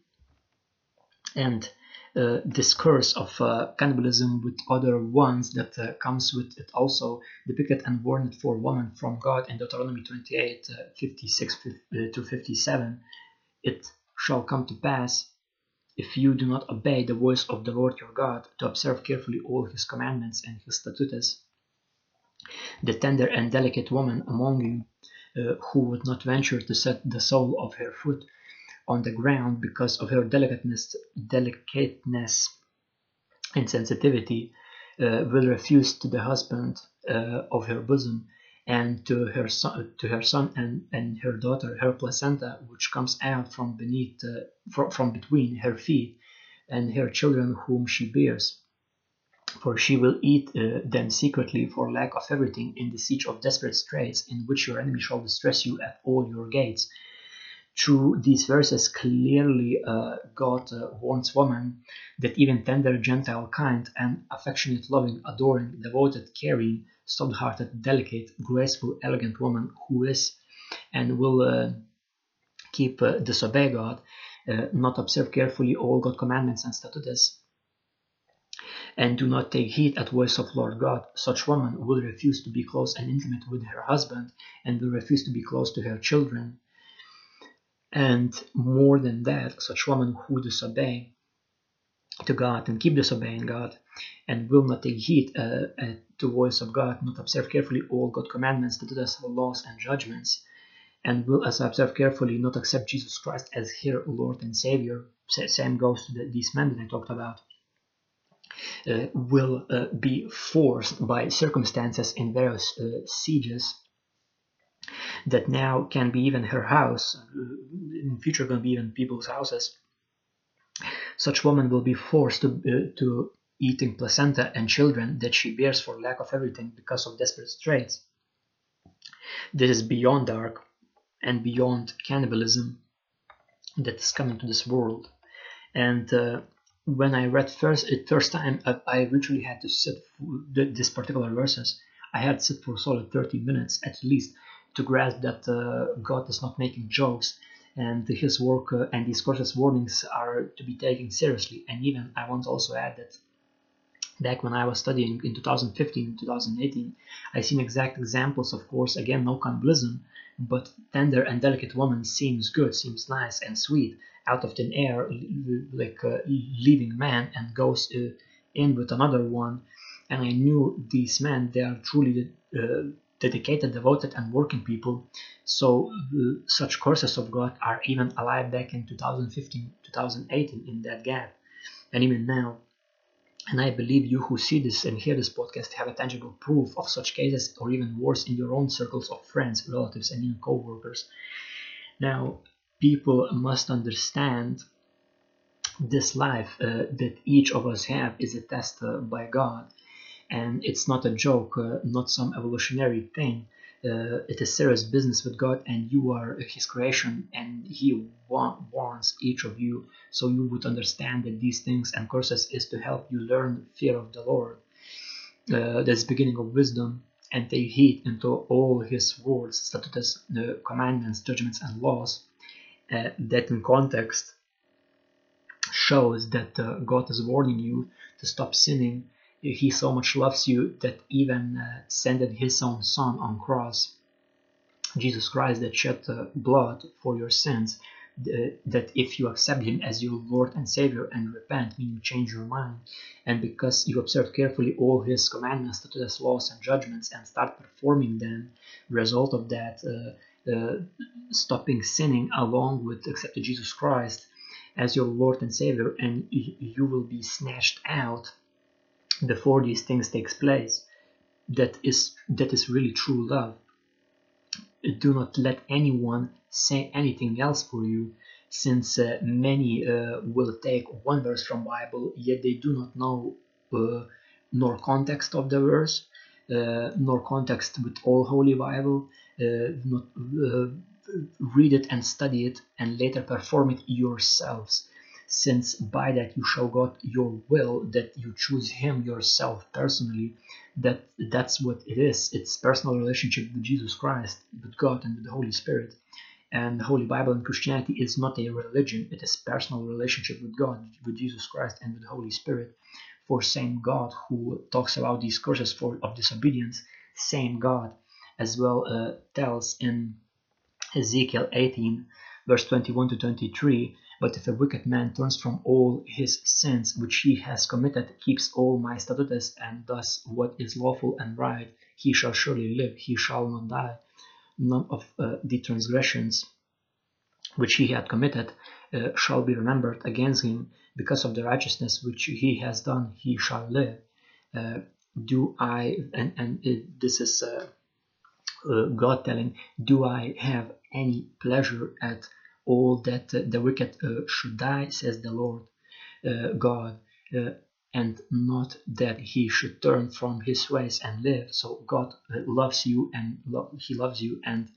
And 1.35 1.69
uh, 2.15 2.39
this 2.45 2.73
curse 2.73 3.13
of 3.13 3.41
uh, 3.41 3.71
cannibalism 3.77 4.41
with 4.41 4.57
other 4.69 4.97
ones 4.97 5.53
that 5.53 5.77
uh, 5.77 5.93
comes 5.95 6.33
with 6.33 6.57
it 6.57 6.71
also 6.73 7.19
depicted 7.45 7.81
and 7.85 8.03
warned 8.03 8.33
for 8.35 8.57
woman 8.57 8.91
from 8.95 9.19
God 9.19 9.49
in 9.49 9.57
Deuteronomy 9.57 10.01
28 10.01 10.67
uh, 10.69 10.83
56 10.97 11.57
uh, 11.65 11.69
to 12.13 12.23
57 12.23 13.01
it 13.63 13.85
shall 14.17 14.43
come 14.43 14.65
to 14.65 14.75
pass 14.75 15.29
if 15.97 16.15
you 16.15 16.33
do 16.33 16.45
not 16.45 16.69
obey 16.69 17.03
the 17.03 17.13
voice 17.13 17.45
of 17.49 17.65
the 17.65 17.71
Lord 17.71 17.99
your 17.99 18.13
God 18.13 18.47
to 18.59 18.67
observe 18.67 19.03
carefully 19.03 19.39
all 19.45 19.65
his 19.65 19.83
commandments 19.83 20.41
and 20.45 20.61
his 20.65 20.79
statutes 20.79 21.41
the 22.81 22.93
tender 22.93 23.27
and 23.27 23.51
delicate 23.51 23.91
woman 23.91 24.23
among 24.27 24.61
you 24.61 24.85
uh, 25.37 25.55
who 25.55 25.81
would 25.81 26.05
not 26.05 26.23
venture 26.23 26.61
to 26.61 26.75
set 26.75 27.01
the 27.03 27.19
sole 27.19 27.55
of 27.59 27.73
her 27.75 27.91
foot 27.91 28.23
on 28.87 29.01
the 29.01 29.11
ground 29.11 29.61
because 29.61 29.97
of 29.99 30.09
her 30.09 30.23
delicateness, 30.23 30.95
delicateness 31.27 32.49
and 33.55 33.69
sensitivity, 33.69 34.53
uh, 34.99 35.25
will 35.31 35.47
refuse 35.47 35.97
to 35.99 36.07
the 36.07 36.21
husband 36.21 36.79
uh, 37.09 37.43
of 37.51 37.67
her 37.67 37.81
bosom 37.81 38.27
and 38.67 39.05
to 39.05 39.25
her 39.25 39.47
son, 39.47 39.93
to 39.97 40.07
her 40.07 40.21
son 40.21 40.51
and, 40.55 40.87
and 40.91 41.19
her 41.21 41.33
daughter, 41.33 41.77
her 41.79 41.93
placenta, 41.93 42.59
which 42.67 42.89
comes 42.91 43.17
out 43.21 43.51
from 43.53 43.77
beneath, 43.77 44.19
uh, 44.23 44.41
from, 44.71 44.89
from 44.91 45.11
between 45.11 45.55
her 45.57 45.77
feet, 45.77 46.17
and 46.69 46.93
her 46.95 47.09
children 47.09 47.55
whom 47.65 47.85
she 47.85 48.11
bears. 48.11 48.59
For 49.61 49.77
she 49.77 49.97
will 49.97 50.19
eat 50.21 50.49
uh, 50.55 50.79
them 50.83 51.09
secretly 51.09 51.67
for 51.67 51.91
lack 51.91 52.15
of 52.15 52.23
everything 52.29 52.73
in 52.75 52.91
the 52.91 52.97
siege 52.97 53.25
of 53.25 53.41
desperate 53.41 53.75
straits, 53.75 54.27
in 54.27 54.45
which 54.47 54.67
your 54.67 54.79
enemy 54.79 54.99
shall 54.99 55.21
distress 55.21 55.65
you 55.65 55.79
at 55.81 55.99
all 56.03 56.27
your 56.27 56.47
gates 56.47 56.89
through 57.77 58.21
these 58.21 58.45
verses 58.45 58.87
clearly 58.87 59.81
uh, 59.85 60.15
God 60.33 60.71
uh, 60.71 60.87
warns 61.01 61.35
women 61.35 61.83
that 62.19 62.37
even 62.37 62.63
tender, 62.63 62.97
gentle, 62.97 63.47
kind, 63.47 63.89
and 63.97 64.23
affectionate, 64.31 64.89
loving, 64.89 65.21
adoring, 65.25 65.81
devoted, 65.81 66.29
caring, 66.39 66.85
soft-hearted, 67.05 67.81
delicate, 67.81 68.31
graceful, 68.41 68.97
elegant 69.03 69.39
woman 69.41 69.71
who 69.87 70.05
is 70.05 70.37
and 70.93 71.19
will 71.19 71.41
uh, 71.41 71.71
keep 72.71 73.01
uh, 73.01 73.19
disobey 73.19 73.69
God, 73.69 74.01
uh, 74.49 74.67
not 74.73 74.97
observe 74.97 75.31
carefully 75.31 75.75
all 75.75 75.99
God's 75.99 76.17
commandments 76.17 76.63
and 76.65 76.73
statutes, 76.73 77.39
and 78.97 79.17
do 79.17 79.27
not 79.27 79.51
take 79.51 79.67
heed 79.67 79.97
at 79.97 80.09
voice 80.09 80.37
of 80.37 80.55
Lord 80.55 80.79
God, 80.79 81.03
such 81.15 81.47
woman 81.47 81.85
will 81.85 82.01
refuse 82.01 82.43
to 82.43 82.49
be 82.49 82.63
close 82.63 82.95
and 82.95 83.09
intimate 83.09 83.43
with 83.49 83.65
her 83.65 83.81
husband, 83.81 84.31
and 84.63 84.79
will 84.79 84.91
refuse 84.91 85.25
to 85.25 85.31
be 85.31 85.43
close 85.43 85.73
to 85.73 85.81
her 85.81 85.97
children, 85.97 86.59
and 87.95 88.33
more 88.53 88.99
than 88.99 89.23
that, 89.23 89.61
such 89.61 89.87
women 89.87 90.17
who 90.27 90.43
disobey 90.43 91.13
to 92.25 92.33
God 92.33 92.67
and 92.67 92.79
keep 92.79 92.95
disobeying 92.95 93.45
God 93.45 93.77
and 94.27 94.49
will 94.49 94.63
not 94.63 94.83
take 94.83 94.97
heed 94.97 95.31
uh, 95.37 95.67
to 95.77 96.01
the 96.19 96.27
voice 96.27 96.59
of 96.59 96.73
God, 96.73 96.99
not 97.01 97.19
observe 97.19 97.49
carefully 97.49 97.83
all 97.89 98.09
God's 98.09 98.31
commandments, 98.31 98.77
the 98.77 99.01
us 99.01 99.23
laws 99.23 99.63
and 99.65 99.79
judgments, 99.79 100.43
and 101.05 101.25
will, 101.25 101.45
as 101.45 101.61
I 101.61 101.67
observe 101.67 101.95
carefully, 101.95 102.37
not 102.37 102.57
accept 102.57 102.89
Jesus 102.89 103.17
Christ 103.17 103.49
as 103.53 103.71
her 103.83 104.03
Lord 104.05 104.41
and 104.41 104.55
Savior. 104.55 105.05
Same 105.29 105.77
goes 105.77 106.05
to 106.05 106.11
the, 106.11 106.29
these 106.29 106.53
men 106.53 106.75
that 106.75 106.83
I 106.83 106.87
talked 106.87 107.09
about. 107.09 107.39
Uh, 108.85 109.07
will 109.13 109.65
uh, 109.69 109.85
be 109.97 110.29
forced 110.29 111.05
by 111.05 111.29
circumstances 111.29 112.13
in 112.13 112.33
various 112.33 112.77
uh, 112.77 113.05
sieges 113.05 113.73
that 115.27 115.49
now 115.49 115.83
can 115.83 116.11
be 116.11 116.21
even 116.21 116.43
her 116.43 116.63
house, 116.63 117.17
in 117.33 118.19
future 118.21 118.45
going 118.45 118.59
to 118.59 118.63
be 118.63 118.71
even 118.71 118.91
people's 118.91 119.27
houses. 119.27 119.77
Such 121.17 121.43
woman 121.43 121.69
will 121.69 121.81
be 121.81 121.93
forced 121.93 122.41
to, 122.41 122.47
uh, 122.47 122.99
to 122.99 123.31
eating 123.59 123.95
placenta 123.95 124.51
and 124.55 124.67
children 124.69 125.19
that 125.19 125.33
she 125.33 125.55
bears 125.55 125.81
for 125.81 125.99
lack 125.99 126.19
of 126.19 126.29
everything 126.33 126.73
because 126.75 127.07
of 127.07 127.17
desperate 127.17 127.49
straits. 127.49 128.01
This 129.53 129.69
is 129.69 129.81
beyond 129.81 130.27
dark 130.27 130.61
and 131.23 131.43
beyond 131.43 131.93
cannibalism 132.05 132.81
that 133.77 133.95
is 133.95 134.11
coming 134.11 134.37
to 134.39 134.47
this 134.47 134.67
world. 134.67 135.09
And 135.73 136.13
uh, 136.13 136.41
when 136.85 137.15
I 137.15 137.25
read 137.25 137.49
first 137.49 137.89
it 137.89 138.07
first 138.07 138.31
time, 138.31 138.59
I, 138.65 138.79
I 138.85 139.03
literally 139.05 139.43
had 139.43 139.61
to 139.61 139.69
sit 139.69 139.95
this 140.53 140.89
particular 140.89 141.33
verses. 141.33 141.79
I 142.13 142.19
had 142.19 142.39
to 142.39 142.45
sit 142.45 142.63
for 142.63 142.77
solid 142.77 143.11
30 143.11 143.39
minutes 143.39 143.79
at 143.83 143.97
least 144.03 144.33
to 144.75 144.83
grasp 144.83 145.21
that 145.21 145.47
uh, 145.47 145.99
God 146.01 146.29
is 146.29 146.41
not 146.41 146.59
making 146.59 146.87
jokes 146.89 147.39
and 147.77 148.07
his 148.07 148.39
work 148.39 148.71
uh, 148.71 148.85
and 148.93 149.05
his 149.05 149.21
courses 149.21 149.55
warnings 149.55 150.05
are 150.13 150.43
to 150.57 150.63
be 150.63 150.75
taken 150.75 151.11
seriously. 151.11 151.65
And 151.67 151.83
even 151.83 152.11
I 152.15 152.29
want 152.29 152.43
to 152.43 152.49
also 152.49 152.75
add 152.75 152.97
that 152.97 153.17
back 154.19 154.43
when 154.43 154.53
I 154.53 154.65
was 154.65 154.79
studying 154.79 155.19
in 155.23 155.35
2015 155.35 156.17
2018, 156.19 156.95
I 157.33 157.41
seen 157.41 157.59
exact 157.59 157.97
examples, 157.97 158.53
of 158.53 158.67
course, 158.67 158.95
again, 158.95 159.25
no 159.25 159.37
cannibalism, 159.37 160.05
but 160.39 160.69
tender 160.93 161.23
and 161.23 161.41
delicate 161.41 161.75
woman 161.75 162.05
seems 162.05 162.49
good, 162.49 162.73
seems 162.75 163.09
nice 163.09 163.41
and 163.41 163.57
sweet, 163.57 163.97
out 164.27 164.43
of 164.43 164.53
thin 164.53 164.71
air, 164.73 165.09
like 165.73 165.99
a 166.03 166.21
leaving 166.27 166.97
man 166.97 167.29
and 167.35 167.53
goes 167.53 167.91
uh, 167.95 168.09
in 168.53 168.75
with 168.75 168.91
another 168.91 169.23
one. 169.23 169.61
And 170.09 170.21
I 170.21 170.29
knew 170.29 170.83
these 170.91 171.19
men, 171.19 171.51
they 171.53 171.61
are 171.61 171.79
truly 171.83 172.31
uh, 172.57 172.91
dedicated, 173.19 173.73
devoted, 173.73 174.13
and 174.15 174.33
working 174.33 174.63
people. 174.63 175.07
So 175.45 175.91
uh, 175.93 176.41
such 176.47 176.79
courses 176.79 177.17
of 177.17 177.31
God 177.31 177.57
are 177.61 177.81
even 177.85 178.13
alive 178.17 178.51
back 178.51 178.73
in 178.73 178.85
2015, 178.85 179.73
2018 179.83 180.65
in 180.67 180.81
that 180.83 181.03
gap. 181.03 181.33
And 181.93 182.03
even 182.03 182.25
now, 182.25 182.57
And 183.47 183.59
I 183.61 183.71
believe 183.71 184.05
you 184.05 184.21
who 184.21 184.37
see 184.37 184.59
this 184.59 184.85
and 184.85 184.97
hear 184.99 185.15
this 185.15 185.29
podcast 185.29 185.73
have 185.73 185.87
a 185.87 185.93
tangible 185.93 186.33
proof 186.39 186.77
of 186.77 186.87
such 186.89 187.15
cases, 187.15 187.55
or 187.59 187.71
even 187.71 187.97
worse, 187.99 188.27
in 188.27 188.35
your 188.35 188.53
own 188.53 188.69
circles 188.69 189.09
of 189.09 189.25
friends, 189.25 189.67
relatives, 189.67 190.11
and 190.11 190.23
even 190.23 190.39
co 190.39 190.53
workers. 190.53 191.09
Now, 191.99 192.39
people 192.79 193.29
must 193.33 193.69
understand 193.69 194.63
this 195.79 196.15
life 196.15 196.55
uh, 196.61 196.87
that 196.99 197.17
each 197.25 197.51
of 197.51 197.65
us 197.67 197.85
have 197.85 198.15
is 198.19 198.35
a 198.35 198.41
test 198.41 198.81
uh, 198.83 198.97
by 198.97 199.25
God, 199.27 199.65
and 200.29 200.63
it's 200.63 200.87
not 200.87 201.05
a 201.05 201.11
joke, 201.11 201.57
uh, 201.57 201.77
not 201.83 202.09
some 202.09 202.33
evolutionary 202.37 203.01
thing. 203.15 203.47
Uh, 203.83 204.19
it 204.27 204.41
is 204.41 204.55
serious 204.55 204.83
business 204.83 205.23
with 205.23 205.37
God, 205.37 205.61
and 205.67 205.91
you 205.91 206.11
are 206.11 206.37
His 206.39 206.65
creation, 206.65 207.29
and 207.33 207.65
He 207.67 208.07
wa- 208.27 208.57
warns 208.71 209.15
each 209.21 209.43
of 209.45 209.59
you, 209.59 209.87
so 210.11 210.27
you 210.27 210.45
would 210.47 210.65
understand 210.65 211.23
that 211.25 211.39
these 211.39 211.61
things 211.61 211.91
and 211.95 212.09
curses 212.09 212.47
is 212.51 212.65
to 212.69 212.79
help 212.79 213.07
you 213.11 213.19
learn 213.19 213.67
fear 213.75 213.97
of 213.97 214.11
the 214.13 214.23
Lord. 214.23 214.57
Uh, 215.53 215.83
that's 215.83 216.03
beginning 216.03 216.37
of 216.37 216.53
wisdom, 216.53 217.03
and 217.31 217.49
take 217.49 217.69
heed 217.69 218.01
into 218.05 218.29
all 218.49 218.79
His 218.81 219.19
words, 219.19 219.59
statutes, 219.59 220.19
the 220.29 220.59
commandments, 220.65 221.21
judgments, 221.21 221.61
and 221.61 221.81
laws. 221.81 222.21
Uh, 222.91 223.09
that 223.19 223.49
in 223.49 223.61
context 223.63 224.33
shows 225.71 226.29
that 226.29 226.57
uh, 226.59 226.79
God 226.79 227.09
is 227.09 227.21
warning 227.23 227.59
you 227.59 227.89
to 228.19 228.25
stop 228.25 228.55
sinning 228.55 229.09
he 229.53 229.69
so 229.69 229.91
much 229.91 230.15
loves 230.15 230.47
you 230.47 230.75
that 230.81 230.99
even 231.09 231.57
uh, 231.57 231.81
his 232.33 232.61
own 232.61 232.83
son 232.83 233.19
on 233.19 233.39
cross. 233.39 233.93
Jesus 234.97 235.27
christ 235.29 235.61
that 235.61 235.75
shed 235.75 235.99
uh, 236.07 236.25
blood 236.35 236.83
for 237.01 237.17
your 237.17 237.29
sins 237.29 237.79
that 238.17 238.91
if 238.95 239.19
you 239.19 239.27
accept 239.27 239.61
him 239.63 239.81
as 239.81 240.01
your 240.01 240.21
lord 240.29 240.55
and 240.55 240.69
savior 240.69 241.09
and 241.11 241.33
repent 241.33 241.77
meaning 241.77 241.99
change 242.01 242.31
your 242.31 242.45
mind. 242.45 242.79
And 243.25 243.41
because 243.41 243.87
you 243.89 243.99
observe 243.99 244.33
carefully 244.33 244.73
all 244.77 245.01
his 245.01 245.27
commandments 245.27 245.79
statutes 245.79 246.21
laws 246.21 246.49
and 246.49 246.61
judgments 246.61 247.11
and 247.11 247.27
start 247.27 247.59
performing 247.59 248.17
them 248.19 248.53
result 248.89 249.33
of 249.33 249.49
that 249.49 249.83
uh, 249.83 250.11
uh, 250.53 250.77
stopping 251.31 251.83
sinning 251.83 252.29
along 252.37 252.85
with 252.85 253.05
accepting 253.07 253.43
jesus 253.43 253.73
christ 253.73 254.27
as 254.77 254.95
your 254.95 255.07
lord 255.07 255.41
and 255.41 255.53
savior 255.53 255.95
and 255.99 256.27
you 256.29 256.85
will 256.85 257.03
be 257.03 257.21
snatched 257.21 257.81
out 257.85 258.31
before 259.25 259.63
these 259.63 259.83
things 259.83 260.09
takes 260.09 260.33
place. 260.33 260.85
That 261.49 261.77
is 261.83 262.15
that 262.29 262.53
is 262.53 262.69
really 262.69 262.91
true 262.91 263.27
love. 263.27 263.55
Do 264.99 265.13
not 265.13 265.37
let 265.37 265.59
anyone 265.69 266.31
say 266.49 266.89
anything 266.93 267.41
else 267.41 267.63
for 267.63 267.83
you 267.85 268.15
since 268.49 268.97
uh, 268.97 269.19
many 269.21 269.85
uh, 269.85 270.21
will 270.23 270.55
take 270.63 270.85
one 271.03 271.21
verse 271.21 271.43
from 271.45 271.63
bible 271.65 272.13
yet 272.15 272.41
they 272.41 272.53
do 272.53 272.71
not 272.79 272.95
know 272.95 273.35
uh, 273.73 274.05
nor 274.53 274.77
context 274.77 275.35
of 275.35 275.49
the 275.49 275.59
verse 275.59 276.05
uh, 276.55 276.91
nor 276.97 277.19
context 277.21 277.71
with 277.83 277.97
all 278.05 278.23
holy 278.23 278.53
bible 278.53 279.09
uh, 279.41 279.67
not 279.91 280.05
uh, 280.47 280.67
read 281.55 281.73
it 281.73 281.87
and 281.89 282.05
study 282.05 282.45
it 282.45 282.61
and 282.79 282.99
later 282.99 283.21
perform 283.21 283.69
it 283.71 283.81
yourselves 283.87 284.87
since 285.27 285.75
by 285.75 286.11
that 286.11 286.37
you 286.37 286.43
show 286.45 286.67
God 286.67 286.95
your 287.01 287.41
will, 287.49 287.81
that 287.91 288.13
you 288.17 288.33
choose 288.37 288.69
Him 288.69 289.03
yourself 289.03 289.65
personally, 289.73 290.35
that 290.77 291.07
that's 291.31 291.61
what 291.61 291.81
it 291.87 291.97
is. 291.97 292.29
It's 292.33 292.57
personal 292.57 292.97
relationship 292.97 293.51
with 293.53 293.63
Jesus 293.63 293.95
Christ, 293.95 294.39
with 294.61 294.77
God, 294.77 295.03
and 295.03 295.15
with 295.15 295.25
the 295.25 295.31
Holy 295.31 295.51
Spirit. 295.51 295.95
And 296.51 296.79
the 296.79 296.83
Holy 296.83 297.05
Bible 297.05 297.33
and 297.33 297.43
Christianity 297.43 297.93
is 297.93 298.17
not 298.17 298.37
a 298.39 298.49
religion; 298.49 299.07
it 299.11 299.23
is 299.23 299.35
personal 299.35 299.83
relationship 299.83 300.41
with 300.41 300.57
God, 300.57 300.85
with 301.05 301.17
Jesus 301.17 301.47
Christ, 301.47 301.79
and 301.81 301.93
with 301.93 302.03
the 302.03 302.09
Holy 302.09 302.31
Spirit. 302.31 302.77
For 303.27 303.41
same 303.41 303.81
God 303.81 304.13
who 304.29 304.63
talks 304.71 304.97
about 304.97 305.21
these 305.21 305.39
curses 305.39 305.73
for 305.73 305.97
of 306.03 306.15
disobedience, 306.15 306.83
same 307.15 307.59
God 307.59 307.93
as 308.37 308.57
well 308.57 308.85
uh, 308.87 309.13
tells 309.33 309.75
in 309.79 310.15
Ezekiel 310.95 311.49
18, 311.51 312.05
verse 312.47 312.65
21 312.65 313.09
to 313.09 313.17
23 313.17 313.97
but 314.19 314.37
if 314.37 314.47
a 314.47 314.53
wicked 314.53 314.85
man 314.85 315.13
turns 315.13 315.39
from 315.41 315.59
all 315.63 316.03
his 316.07 316.41
sins 316.43 316.95
which 316.95 317.17
he 317.17 317.35
has 317.35 317.65
committed, 317.65 318.19
keeps 318.23 318.51
all 318.53 318.77
my 318.77 318.97
statutes, 318.97 319.55
and 319.61 319.85
does 319.85 320.21
what 320.25 320.55
is 320.57 320.77
lawful 320.77 321.17
and 321.19 321.37
right, 321.37 321.73
he 321.95 322.13
shall 322.13 322.33
surely 322.33 322.75
live, 322.75 322.95
he 322.97 323.15
shall 323.15 323.47
not 323.47 323.67
die. 323.67 323.95
None 324.57 324.87
of 324.89 325.05
uh, 325.19 325.35
the 325.43 325.59
transgressions 325.59 326.45
which 327.55 327.75
he 327.75 327.87
had 327.87 328.09
committed 328.09 328.51
uh, 328.93 329.09
shall 329.15 329.41
be 329.41 329.55
remembered 329.55 330.01
against 330.05 330.43
him, 330.43 330.71
because 330.95 331.25
of 331.25 331.35
the 331.35 331.43
righteousness 331.43 332.01
which 332.03 332.23
he 332.25 332.59
has 332.59 332.81
done, 332.81 333.13
he 333.17 333.37
shall 333.37 333.67
live. 333.69 333.97
Uh, 334.55 334.79
do 335.25 335.55
I, 335.59 335.97
and, 336.13 336.33
and 336.37 336.59
it, 336.63 336.99
this 336.99 337.19
is 337.21 337.43
uh, 337.43 337.67
uh, 338.69 338.85
God 338.87 339.25
telling, 339.25 339.55
do 339.81 340.05
I 340.05 340.35
have 340.39 340.71
any 340.93 341.27
pleasure 341.41 341.93
at 342.01 342.27
all 342.65 342.97
that 343.03 343.33
uh, 343.33 343.41
the 343.47 343.61
wicked 343.61 343.97
uh, 344.03 344.21
should 344.27 344.57
die, 344.57 344.89
says 344.89 345.21
the 345.21 345.31
Lord 345.31 345.63
uh, 346.27 346.53
God, 346.57 346.99
and 347.93 348.19
not 348.31 348.77
that 348.87 349.19
he 349.19 349.47
should 349.49 349.81
turn 349.81 350.09
from 350.09 350.41
his 350.41 350.69
ways 350.69 350.99
and 351.03 351.23
live. 351.23 351.53
So 351.53 351.83
God 351.87 352.13
loves 352.45 352.85
you 352.85 353.11
and 353.13 353.39
lo- 353.47 353.75
he 353.79 353.95
loves 353.95 354.21
you 354.21 354.41
and 354.45 354.69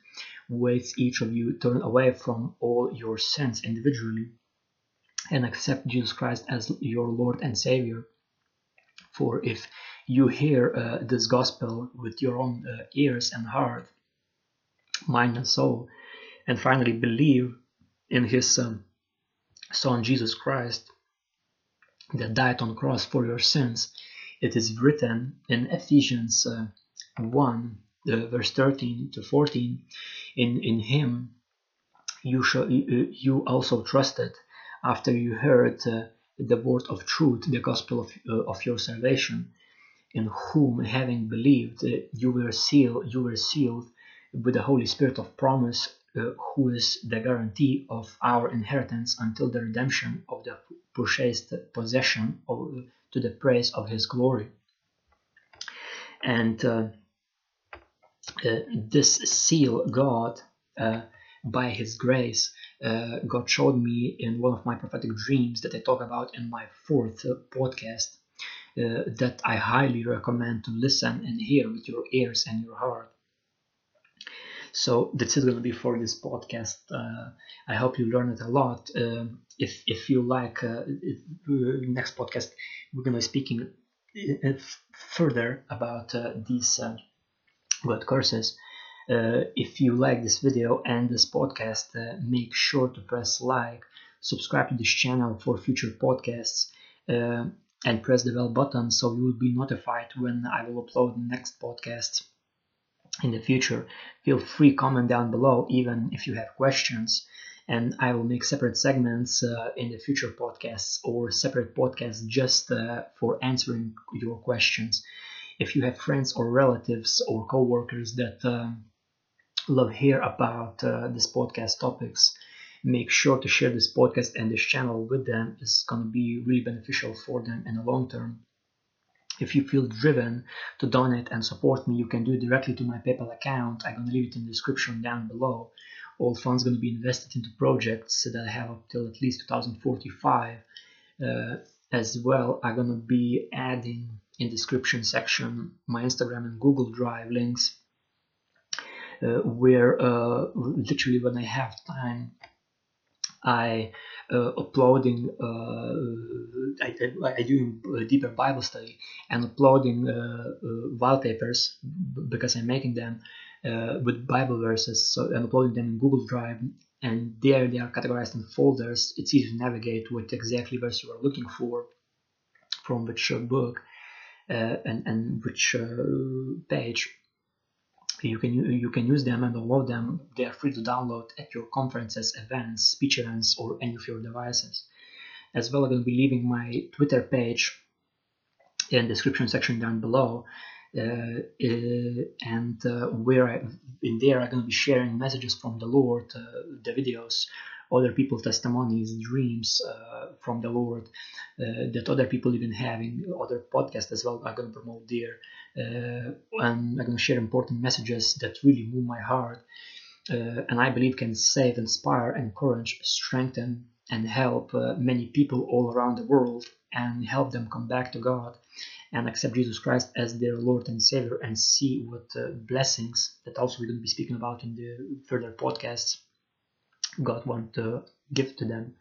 waits 0.48 0.98
each 0.98 1.20
of 1.20 1.32
you 1.32 1.58
turn 1.58 1.82
away 1.82 2.12
from 2.12 2.54
all 2.60 2.92
your 2.94 3.18
sins 3.18 3.64
individually 3.64 4.30
and 5.30 5.44
accept 5.44 5.86
Jesus 5.86 6.12
Christ 6.12 6.44
as 6.48 6.70
your 6.80 7.08
Lord 7.08 7.40
and 7.42 7.56
Savior. 7.56 8.06
For 9.12 9.44
if 9.44 9.66
you 10.06 10.28
hear 10.28 10.74
uh, 10.74 10.98
this 11.04 11.26
gospel 11.26 11.90
with 11.94 12.22
your 12.22 12.38
own 12.38 12.64
uh, 12.66 12.84
ears 12.94 13.32
and 13.32 13.46
heart, 13.46 13.88
mind 15.06 15.36
and 15.36 15.46
soul, 15.46 15.88
and 16.46 16.58
finally 16.58 16.92
believe 16.92 17.54
in 18.10 18.24
his 18.24 18.58
um, 18.58 18.84
son 19.72 20.02
Jesus 20.02 20.34
Christ 20.34 20.90
that 22.14 22.34
died 22.34 22.62
on 22.62 22.68
the 22.68 22.74
cross 22.74 23.04
for 23.04 23.26
your 23.26 23.38
sins. 23.38 23.92
It 24.40 24.56
is 24.56 24.80
written 24.80 25.40
in 25.48 25.66
Ephesians 25.66 26.46
uh, 26.46 26.66
1, 27.18 27.78
uh, 28.10 28.26
verse 28.26 28.50
13 28.52 29.10
to 29.14 29.22
14, 29.22 29.82
in, 30.36 30.62
in 30.62 30.80
him 30.80 31.34
you, 32.22 32.42
shall, 32.42 32.70
you 32.70 33.44
also 33.46 33.82
trusted 33.82 34.32
after 34.84 35.10
you 35.12 35.34
heard 35.34 35.86
uh, 35.86 36.04
the 36.38 36.56
word 36.56 36.84
of 36.88 37.04
truth, 37.04 37.44
the 37.48 37.60
gospel 37.60 38.00
of, 38.00 38.12
uh, 38.28 38.44
of 38.44 38.64
your 38.64 38.78
salvation, 38.78 39.52
in 40.14 40.30
whom 40.52 40.84
having 40.84 41.28
believed 41.28 41.84
uh, 41.84 41.88
you 42.12 42.30
were 42.30 42.52
sealed, 42.52 43.12
you 43.12 43.22
were 43.22 43.36
sealed 43.36 43.88
with 44.32 44.54
the 44.54 44.62
Holy 44.62 44.86
Spirit 44.86 45.18
of 45.18 45.36
promise 45.36 45.88
uh, 45.88 45.97
who 46.54 46.70
is 46.70 46.98
the 47.08 47.20
guarantee 47.20 47.86
of 47.88 48.16
our 48.22 48.50
inheritance 48.50 49.16
until 49.20 49.50
the 49.50 49.60
redemption 49.60 50.24
of 50.28 50.44
the 50.44 50.58
purchased 50.94 51.52
possession 51.72 52.42
of, 52.48 52.70
to 53.12 53.20
the 53.20 53.30
praise 53.30 53.70
of 53.72 53.88
his 53.88 54.06
glory. 54.06 54.48
And 56.22 56.64
uh, 56.64 56.88
uh, 58.44 58.58
this 58.74 59.16
seal, 59.16 59.86
God, 59.86 60.40
uh, 60.78 61.02
by 61.44 61.70
his 61.70 61.96
grace, 61.96 62.52
uh, 62.84 63.18
God 63.26 63.48
showed 63.48 63.76
me 63.76 64.16
in 64.18 64.40
one 64.40 64.52
of 64.58 64.66
my 64.66 64.74
prophetic 64.74 65.10
dreams 65.26 65.60
that 65.62 65.74
I 65.74 65.80
talk 65.80 66.00
about 66.00 66.36
in 66.36 66.50
my 66.50 66.66
fourth 66.86 67.24
uh, 67.24 67.34
podcast. 67.50 68.16
that 68.76 69.40
I 69.44 69.56
highly 69.56 70.04
recommend 70.04 70.64
to 70.64 70.70
listen 70.70 71.24
and 71.26 71.40
hear 71.40 71.68
with 71.68 71.88
your 71.88 72.04
ears 72.12 72.44
and 72.48 72.62
your 72.64 72.78
heart. 72.78 73.10
So 74.72 75.10
that's 75.14 75.36
it 75.36 75.44
to 75.44 75.60
be 75.60 75.72
for 75.72 75.98
this 75.98 76.20
podcast. 76.20 76.76
Uh, 76.92 77.30
I 77.66 77.74
hope 77.74 77.98
you 77.98 78.06
learned 78.06 78.40
a 78.40 78.48
lot. 78.48 78.90
Um, 78.96 79.40
if 79.58 79.82
if 79.86 80.10
you 80.10 80.22
like 80.22 80.62
uh, 80.62 80.82
if, 80.86 81.18
uh, 81.48 81.80
next 81.82 82.16
podcast, 82.16 82.50
we're 82.92 83.02
going 83.02 83.14
to 83.14 83.18
be 83.18 83.22
speaking 83.22 83.60
uh, 84.44 84.52
further 84.94 85.64
about 85.70 86.14
uh, 86.14 86.32
these 86.46 86.78
uh, 86.78 86.96
word 87.84 88.06
courses. 88.06 88.56
if 89.08 89.80
you 89.80 89.94
like 89.94 90.22
this 90.22 90.38
video 90.40 90.82
and 90.84 91.08
this 91.08 91.30
podcast, 91.30 91.88
make 92.36 92.54
sure 92.54 92.88
to 92.88 93.00
press 93.00 93.40
like, 93.40 93.82
subscribe 94.20 94.68
to 94.68 94.74
this 94.76 94.94
channel 95.02 95.38
for 95.38 95.56
future 95.56 95.92
podcasts, 96.04 96.70
and 97.08 98.02
press 98.02 98.22
the 98.24 98.32
bell 98.32 98.50
button 98.50 98.90
so 98.90 99.14
you 99.16 99.24
will 99.24 99.40
be 99.46 99.54
notified 99.54 100.08
when 100.16 100.44
I 100.46 100.68
will 100.68 100.84
upload 100.84 101.14
the 101.14 101.26
next 101.34 101.58
podcast 101.58 102.22
in 103.22 103.30
the 103.32 103.40
future. 103.40 103.86
Feel 104.24 104.38
free 104.38 104.74
comment 104.74 105.08
down 105.08 105.30
below 105.30 105.66
even 105.70 106.10
if 106.12 106.26
you 106.26 106.34
have 106.34 106.56
questions 106.56 107.26
and 107.68 107.94
I 107.98 108.14
will 108.14 108.24
make 108.24 108.44
separate 108.44 108.78
segments 108.78 109.42
uh, 109.42 109.70
in 109.76 109.90
the 109.90 109.98
future 109.98 110.28
podcasts 110.30 111.00
or 111.04 111.30
separate 111.30 111.74
podcasts 111.74 112.26
just 112.26 112.70
uh, 112.70 113.02
for 113.20 113.38
answering 113.44 113.94
your 114.14 114.38
questions. 114.38 115.04
If 115.58 115.76
you 115.76 115.82
have 115.82 115.98
friends 115.98 116.32
or 116.32 116.50
relatives 116.50 117.22
or 117.28 117.46
co-workers 117.46 118.14
that 118.14 118.38
um, 118.44 118.84
love 119.68 119.92
hear 119.92 120.18
about 120.20 120.82
uh, 120.82 121.08
this 121.08 121.30
podcast 121.30 121.78
topics, 121.80 122.34
make 122.82 123.10
sure 123.10 123.38
to 123.38 123.48
share 123.48 123.70
this 123.70 123.92
podcast 123.94 124.34
and 124.34 124.50
this 124.50 124.62
channel 124.62 125.04
with 125.04 125.26
them. 125.26 125.58
It's 125.60 125.84
going 125.84 126.04
to 126.04 126.08
be 126.08 126.42
really 126.46 126.62
beneficial 126.62 127.14
for 127.26 127.42
them 127.42 127.64
in 127.66 127.74
the 127.74 127.82
long 127.82 128.08
term. 128.08 128.40
If 129.40 129.54
you 129.54 129.66
feel 129.66 129.86
driven 129.86 130.44
to 130.78 130.86
donate 130.86 131.28
and 131.30 131.44
support 131.44 131.86
me, 131.86 131.96
you 131.96 132.06
can 132.06 132.24
do 132.24 132.32
it 132.32 132.40
directly 132.40 132.74
to 132.74 132.84
my 132.84 132.98
PayPal 132.98 133.32
account. 133.34 133.84
I'm 133.86 133.96
gonna 133.96 134.12
leave 134.12 134.28
it 134.28 134.36
in 134.36 134.44
the 134.44 134.50
description 134.50 135.02
down 135.02 135.28
below. 135.28 135.70
All 136.18 136.34
funds 136.34 136.64
gonna 136.64 136.78
be 136.78 136.94
invested 136.94 137.36
into 137.36 137.50
projects 137.58 138.24
that 138.24 138.44
I 138.46 138.50
have 138.50 138.70
up 138.70 138.88
till 138.90 139.06
at 139.06 139.22
least 139.22 139.44
2045. 139.48 140.58
Uh, 141.24 141.56
as 141.90 142.18
well, 142.22 142.60
I'm 142.62 142.76
gonna 142.76 142.94
be 142.96 143.48
adding 143.52 144.20
in 144.38 144.50
description 144.50 145.04
section 145.04 145.72
my 145.86 146.04
Instagram 146.04 146.44
and 146.44 146.60
Google 146.60 146.90
Drive 146.90 147.30
links, 147.30 147.76
uh, 149.22 149.40
where 149.42 150.00
uh, 150.00 150.46
literally 150.54 151.20
when 151.22 151.36
I 151.36 151.42
have 151.42 151.74
time, 151.84 152.32
I 153.44 153.92
uh, 154.32 154.48
uploading 154.48 155.30
uh, 155.40 156.84
I, 156.84 156.94
I, 157.24 157.34
I 157.38 157.42
do 157.42 157.80
a 157.96 158.04
deeper 158.04 158.28
Bible 158.28 158.62
study 158.62 158.98
and 159.30 159.44
uploading 159.44 160.08
uh, 160.08 160.44
wallpapers 160.98 161.78
because 162.28 162.56
I'm 162.56 162.66
making 162.66 162.94
them 162.94 163.20
with 164.04 164.26
Bible 164.26 164.60
verses 164.60 165.12
so, 165.12 165.26
and 165.26 165.44
uploading 165.46 165.74
them 165.74 165.86
in 165.86 165.98
Google 165.98 166.26
Drive 166.26 166.60
and 167.02 167.36
there 167.40 167.68
they 167.68 167.78
are 167.78 167.90
categorized 167.90 168.34
in 168.34 168.44
folders. 168.44 169.14
It's 169.16 169.34
easy 169.34 169.50
to 169.50 169.56
navigate 169.56 170.10
what 170.10 170.32
exactly 170.32 170.78
verse 170.78 171.02
you 171.02 171.12
are 171.12 171.22
looking 171.22 171.48
for 171.48 171.86
from 172.84 173.06
which 173.06 173.30
book 173.48 173.80
uh, 174.50 174.76
and, 174.84 175.06
and 175.06 175.44
which 175.44 175.74
uh, 175.74 175.86
page 176.68 177.14
you 178.22 178.38
can 178.38 178.54
you 178.54 178.90
can 178.90 179.06
use 179.06 179.24
them 179.24 179.44
and 179.44 179.54
download 179.54 179.88
them. 179.88 180.20
They 180.36 180.44
are 180.44 180.52
free 180.52 180.72
to 180.72 180.80
download 180.80 181.28
at 181.38 181.54
your 181.54 181.66
conferences, 181.72 182.36
events, 182.36 182.88
speech 182.88 183.18
events, 183.18 183.56
or 183.58 183.78
any 183.80 183.96
of 183.96 184.06
your 184.08 184.20
devices. 184.20 184.84
As 185.54 185.70
well, 185.70 185.84
I'm 185.84 185.90
going 185.90 186.02
to 186.02 186.04
be 186.04 186.16
leaving 186.16 186.48
my 186.48 186.84
Twitter 186.92 187.22
page 187.22 187.80
in 188.90 189.02
the 189.02 189.08
description 189.08 189.48
section 189.48 189.78
down 189.78 190.00
below. 190.00 190.44
Uh, 190.96 191.44
uh, 191.62 192.22
and 192.40 192.84
uh, 192.86 193.08
where 193.08 193.46
I, 193.46 193.62
in 194.02 194.18
there 194.18 194.40
I'm 194.40 194.50
going 194.50 194.62
to 194.62 194.66
be 194.66 194.72
sharing 194.72 195.18
messages 195.18 195.54
from 195.54 195.78
the 195.78 195.86
Lord, 195.86 196.32
uh, 196.34 196.40
the 196.82 196.92
videos 196.92 197.44
other 197.90 198.12
people's 198.12 198.42
testimonies, 198.42 199.16
dreams 199.22 199.80
uh, 199.88 200.26
from 200.40 200.60
the 200.60 200.68
Lord 200.68 201.08
uh, 201.60 201.90
that 201.92 202.08
other 202.08 202.26
people 202.26 202.54
even 202.54 202.72
have 202.72 203.00
in 203.00 203.24
other 203.42 203.64
podcasts 203.72 204.12
as 204.12 204.24
well. 204.24 204.42
I'm 204.44 204.54
going 204.54 204.72
to 204.72 204.78
promote 204.78 205.08
there, 205.08 205.36
uh, 205.76 206.32
and 206.64 207.00
I'm 207.00 207.06
going 207.06 207.16
to 207.16 207.18
share 207.18 207.38
important 207.38 207.80
messages 207.80 208.34
that 208.36 208.58
really 208.62 208.88
move 208.92 209.04
my 209.04 209.20
heart, 209.20 209.64
uh, 210.30 210.62
and 210.68 210.80
I 210.80 210.90
believe 210.90 211.16
can 211.16 211.34
save, 211.34 211.78
inspire, 211.78 212.32
encourage, 212.32 213.00
strengthen, 213.02 213.86
and 214.10 214.26
help 214.26 214.72
many 214.98 215.26
people 215.26 215.68
all 215.70 215.92
around 215.92 216.16
the 216.16 216.24
world, 216.24 216.64
and 216.92 217.26
help 217.26 217.50
them 217.50 217.68
come 217.70 217.88
back 217.88 218.12
to 218.12 218.18
God 218.18 218.56
and 219.12 219.28
accept 219.28 219.54
Jesus 219.54 219.78
Christ 219.78 220.10
as 220.16 220.38
their 220.38 220.56
Lord 220.56 220.88
and 220.88 221.02
Savior 221.02 221.38
and 221.42 221.58
see 221.58 222.04
what 222.06 222.28
uh, 222.36 222.48
blessings 222.68 223.38
that 223.44 223.56
also 223.58 223.80
we're 223.80 223.86
going 223.86 223.98
to 223.98 224.02
be 224.02 224.08
speaking 224.08 224.36
about 224.36 224.62
in 224.62 224.74
the 224.74 225.20
further 225.26 225.52
podcasts 225.52 226.18
God 227.22 227.46
want 227.46 227.74
to 227.74 228.02
give 228.32 228.56
to 228.56 228.64
them, 228.64 228.94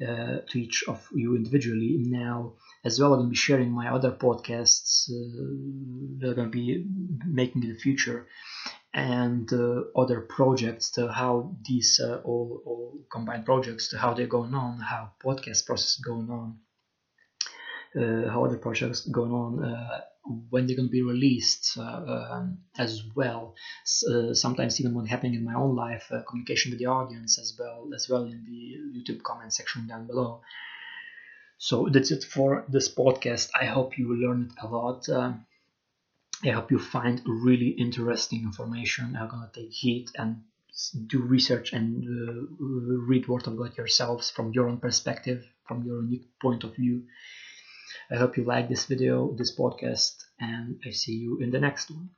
uh, 0.00 0.38
to 0.48 0.60
each 0.60 0.84
of 0.88 1.06
you 1.14 1.36
individually. 1.36 1.96
Now, 1.98 2.54
as 2.84 3.00
well, 3.00 3.12
I'm 3.12 3.20
going 3.20 3.28
to 3.28 3.30
be 3.30 3.36
sharing 3.36 3.70
my 3.70 3.88
other 3.88 4.12
podcasts 4.12 5.08
uh, 5.10 6.18
that 6.18 6.30
are 6.30 6.34
going 6.34 6.50
to 6.50 6.58
be 6.58 6.86
making 7.26 7.62
in 7.62 7.70
the 7.70 7.78
future 7.78 8.26
and 8.94 9.52
uh, 9.52 9.82
other 9.96 10.20
projects 10.20 10.92
to 10.92 11.10
how 11.10 11.56
these 11.66 12.00
uh, 12.02 12.20
all, 12.24 12.62
all 12.64 12.98
combined 13.10 13.44
projects 13.44 13.90
to 13.90 13.98
how 13.98 14.14
they're 14.14 14.28
going 14.28 14.54
on 14.54 14.78
how 14.78 15.10
podcast 15.22 15.66
process 15.66 15.96
going 15.96 16.30
on 16.30 16.58
uh, 17.96 18.30
how 18.30 18.44
other 18.44 18.56
projects 18.56 19.00
going 19.00 19.32
on 19.32 19.64
uh, 19.64 20.00
when 20.24 20.66
they're 20.66 20.76
going 20.76 20.88
to 20.88 20.92
be 20.92 21.02
released 21.02 21.76
uh, 21.76 22.28
um, 22.30 22.58
as 22.78 23.02
well. 23.14 23.54
Uh, 24.10 24.32
sometimes 24.32 24.80
even 24.80 24.94
when 24.94 25.06
happening 25.06 25.34
in 25.34 25.44
my 25.44 25.54
own 25.54 25.76
life, 25.76 26.10
uh, 26.10 26.22
communication 26.22 26.70
with 26.70 26.78
the 26.78 26.86
audience 26.86 27.38
as 27.38 27.56
well 27.58 27.90
as 27.94 28.08
well 28.08 28.24
in 28.24 28.44
the 28.44 28.98
YouTube 28.98 29.22
comment 29.22 29.52
section 29.52 29.86
down 29.86 30.06
below. 30.06 30.40
So 31.58 31.88
that's 31.90 32.10
it 32.10 32.24
for 32.24 32.64
this 32.68 32.92
podcast. 32.92 33.50
I 33.58 33.66
hope 33.66 33.98
you 33.98 34.14
learned 34.16 34.52
a 34.62 34.66
lot. 34.66 35.08
Um, 35.08 35.46
I 36.42 36.50
hope 36.50 36.70
you 36.70 36.78
find 36.78 37.22
really 37.26 37.68
interesting 37.68 38.42
information. 38.42 39.16
I'm 39.16 39.28
gonna 39.28 39.50
take 39.52 39.72
heed 39.72 40.08
and 40.16 40.42
do 41.06 41.22
research 41.22 41.72
and 41.72 42.04
uh, 42.04 42.56
read 42.60 43.28
Word 43.28 43.46
of 43.46 43.56
God 43.56 43.76
yourselves 43.76 44.30
from 44.30 44.52
your 44.52 44.68
own 44.68 44.78
perspective, 44.78 45.44
from 45.66 45.84
your 45.84 46.02
unique 46.02 46.28
point 46.40 46.64
of 46.64 46.74
view. 46.74 47.04
I 48.10 48.16
hope 48.16 48.36
you 48.36 48.44
like 48.44 48.68
this 48.68 48.86
video, 48.86 49.32
this 49.32 49.56
podcast, 49.56 50.16
and 50.40 50.80
I 50.84 50.90
see 50.90 51.14
you 51.14 51.38
in 51.40 51.50
the 51.50 51.60
next 51.60 51.90
one. 51.90 52.10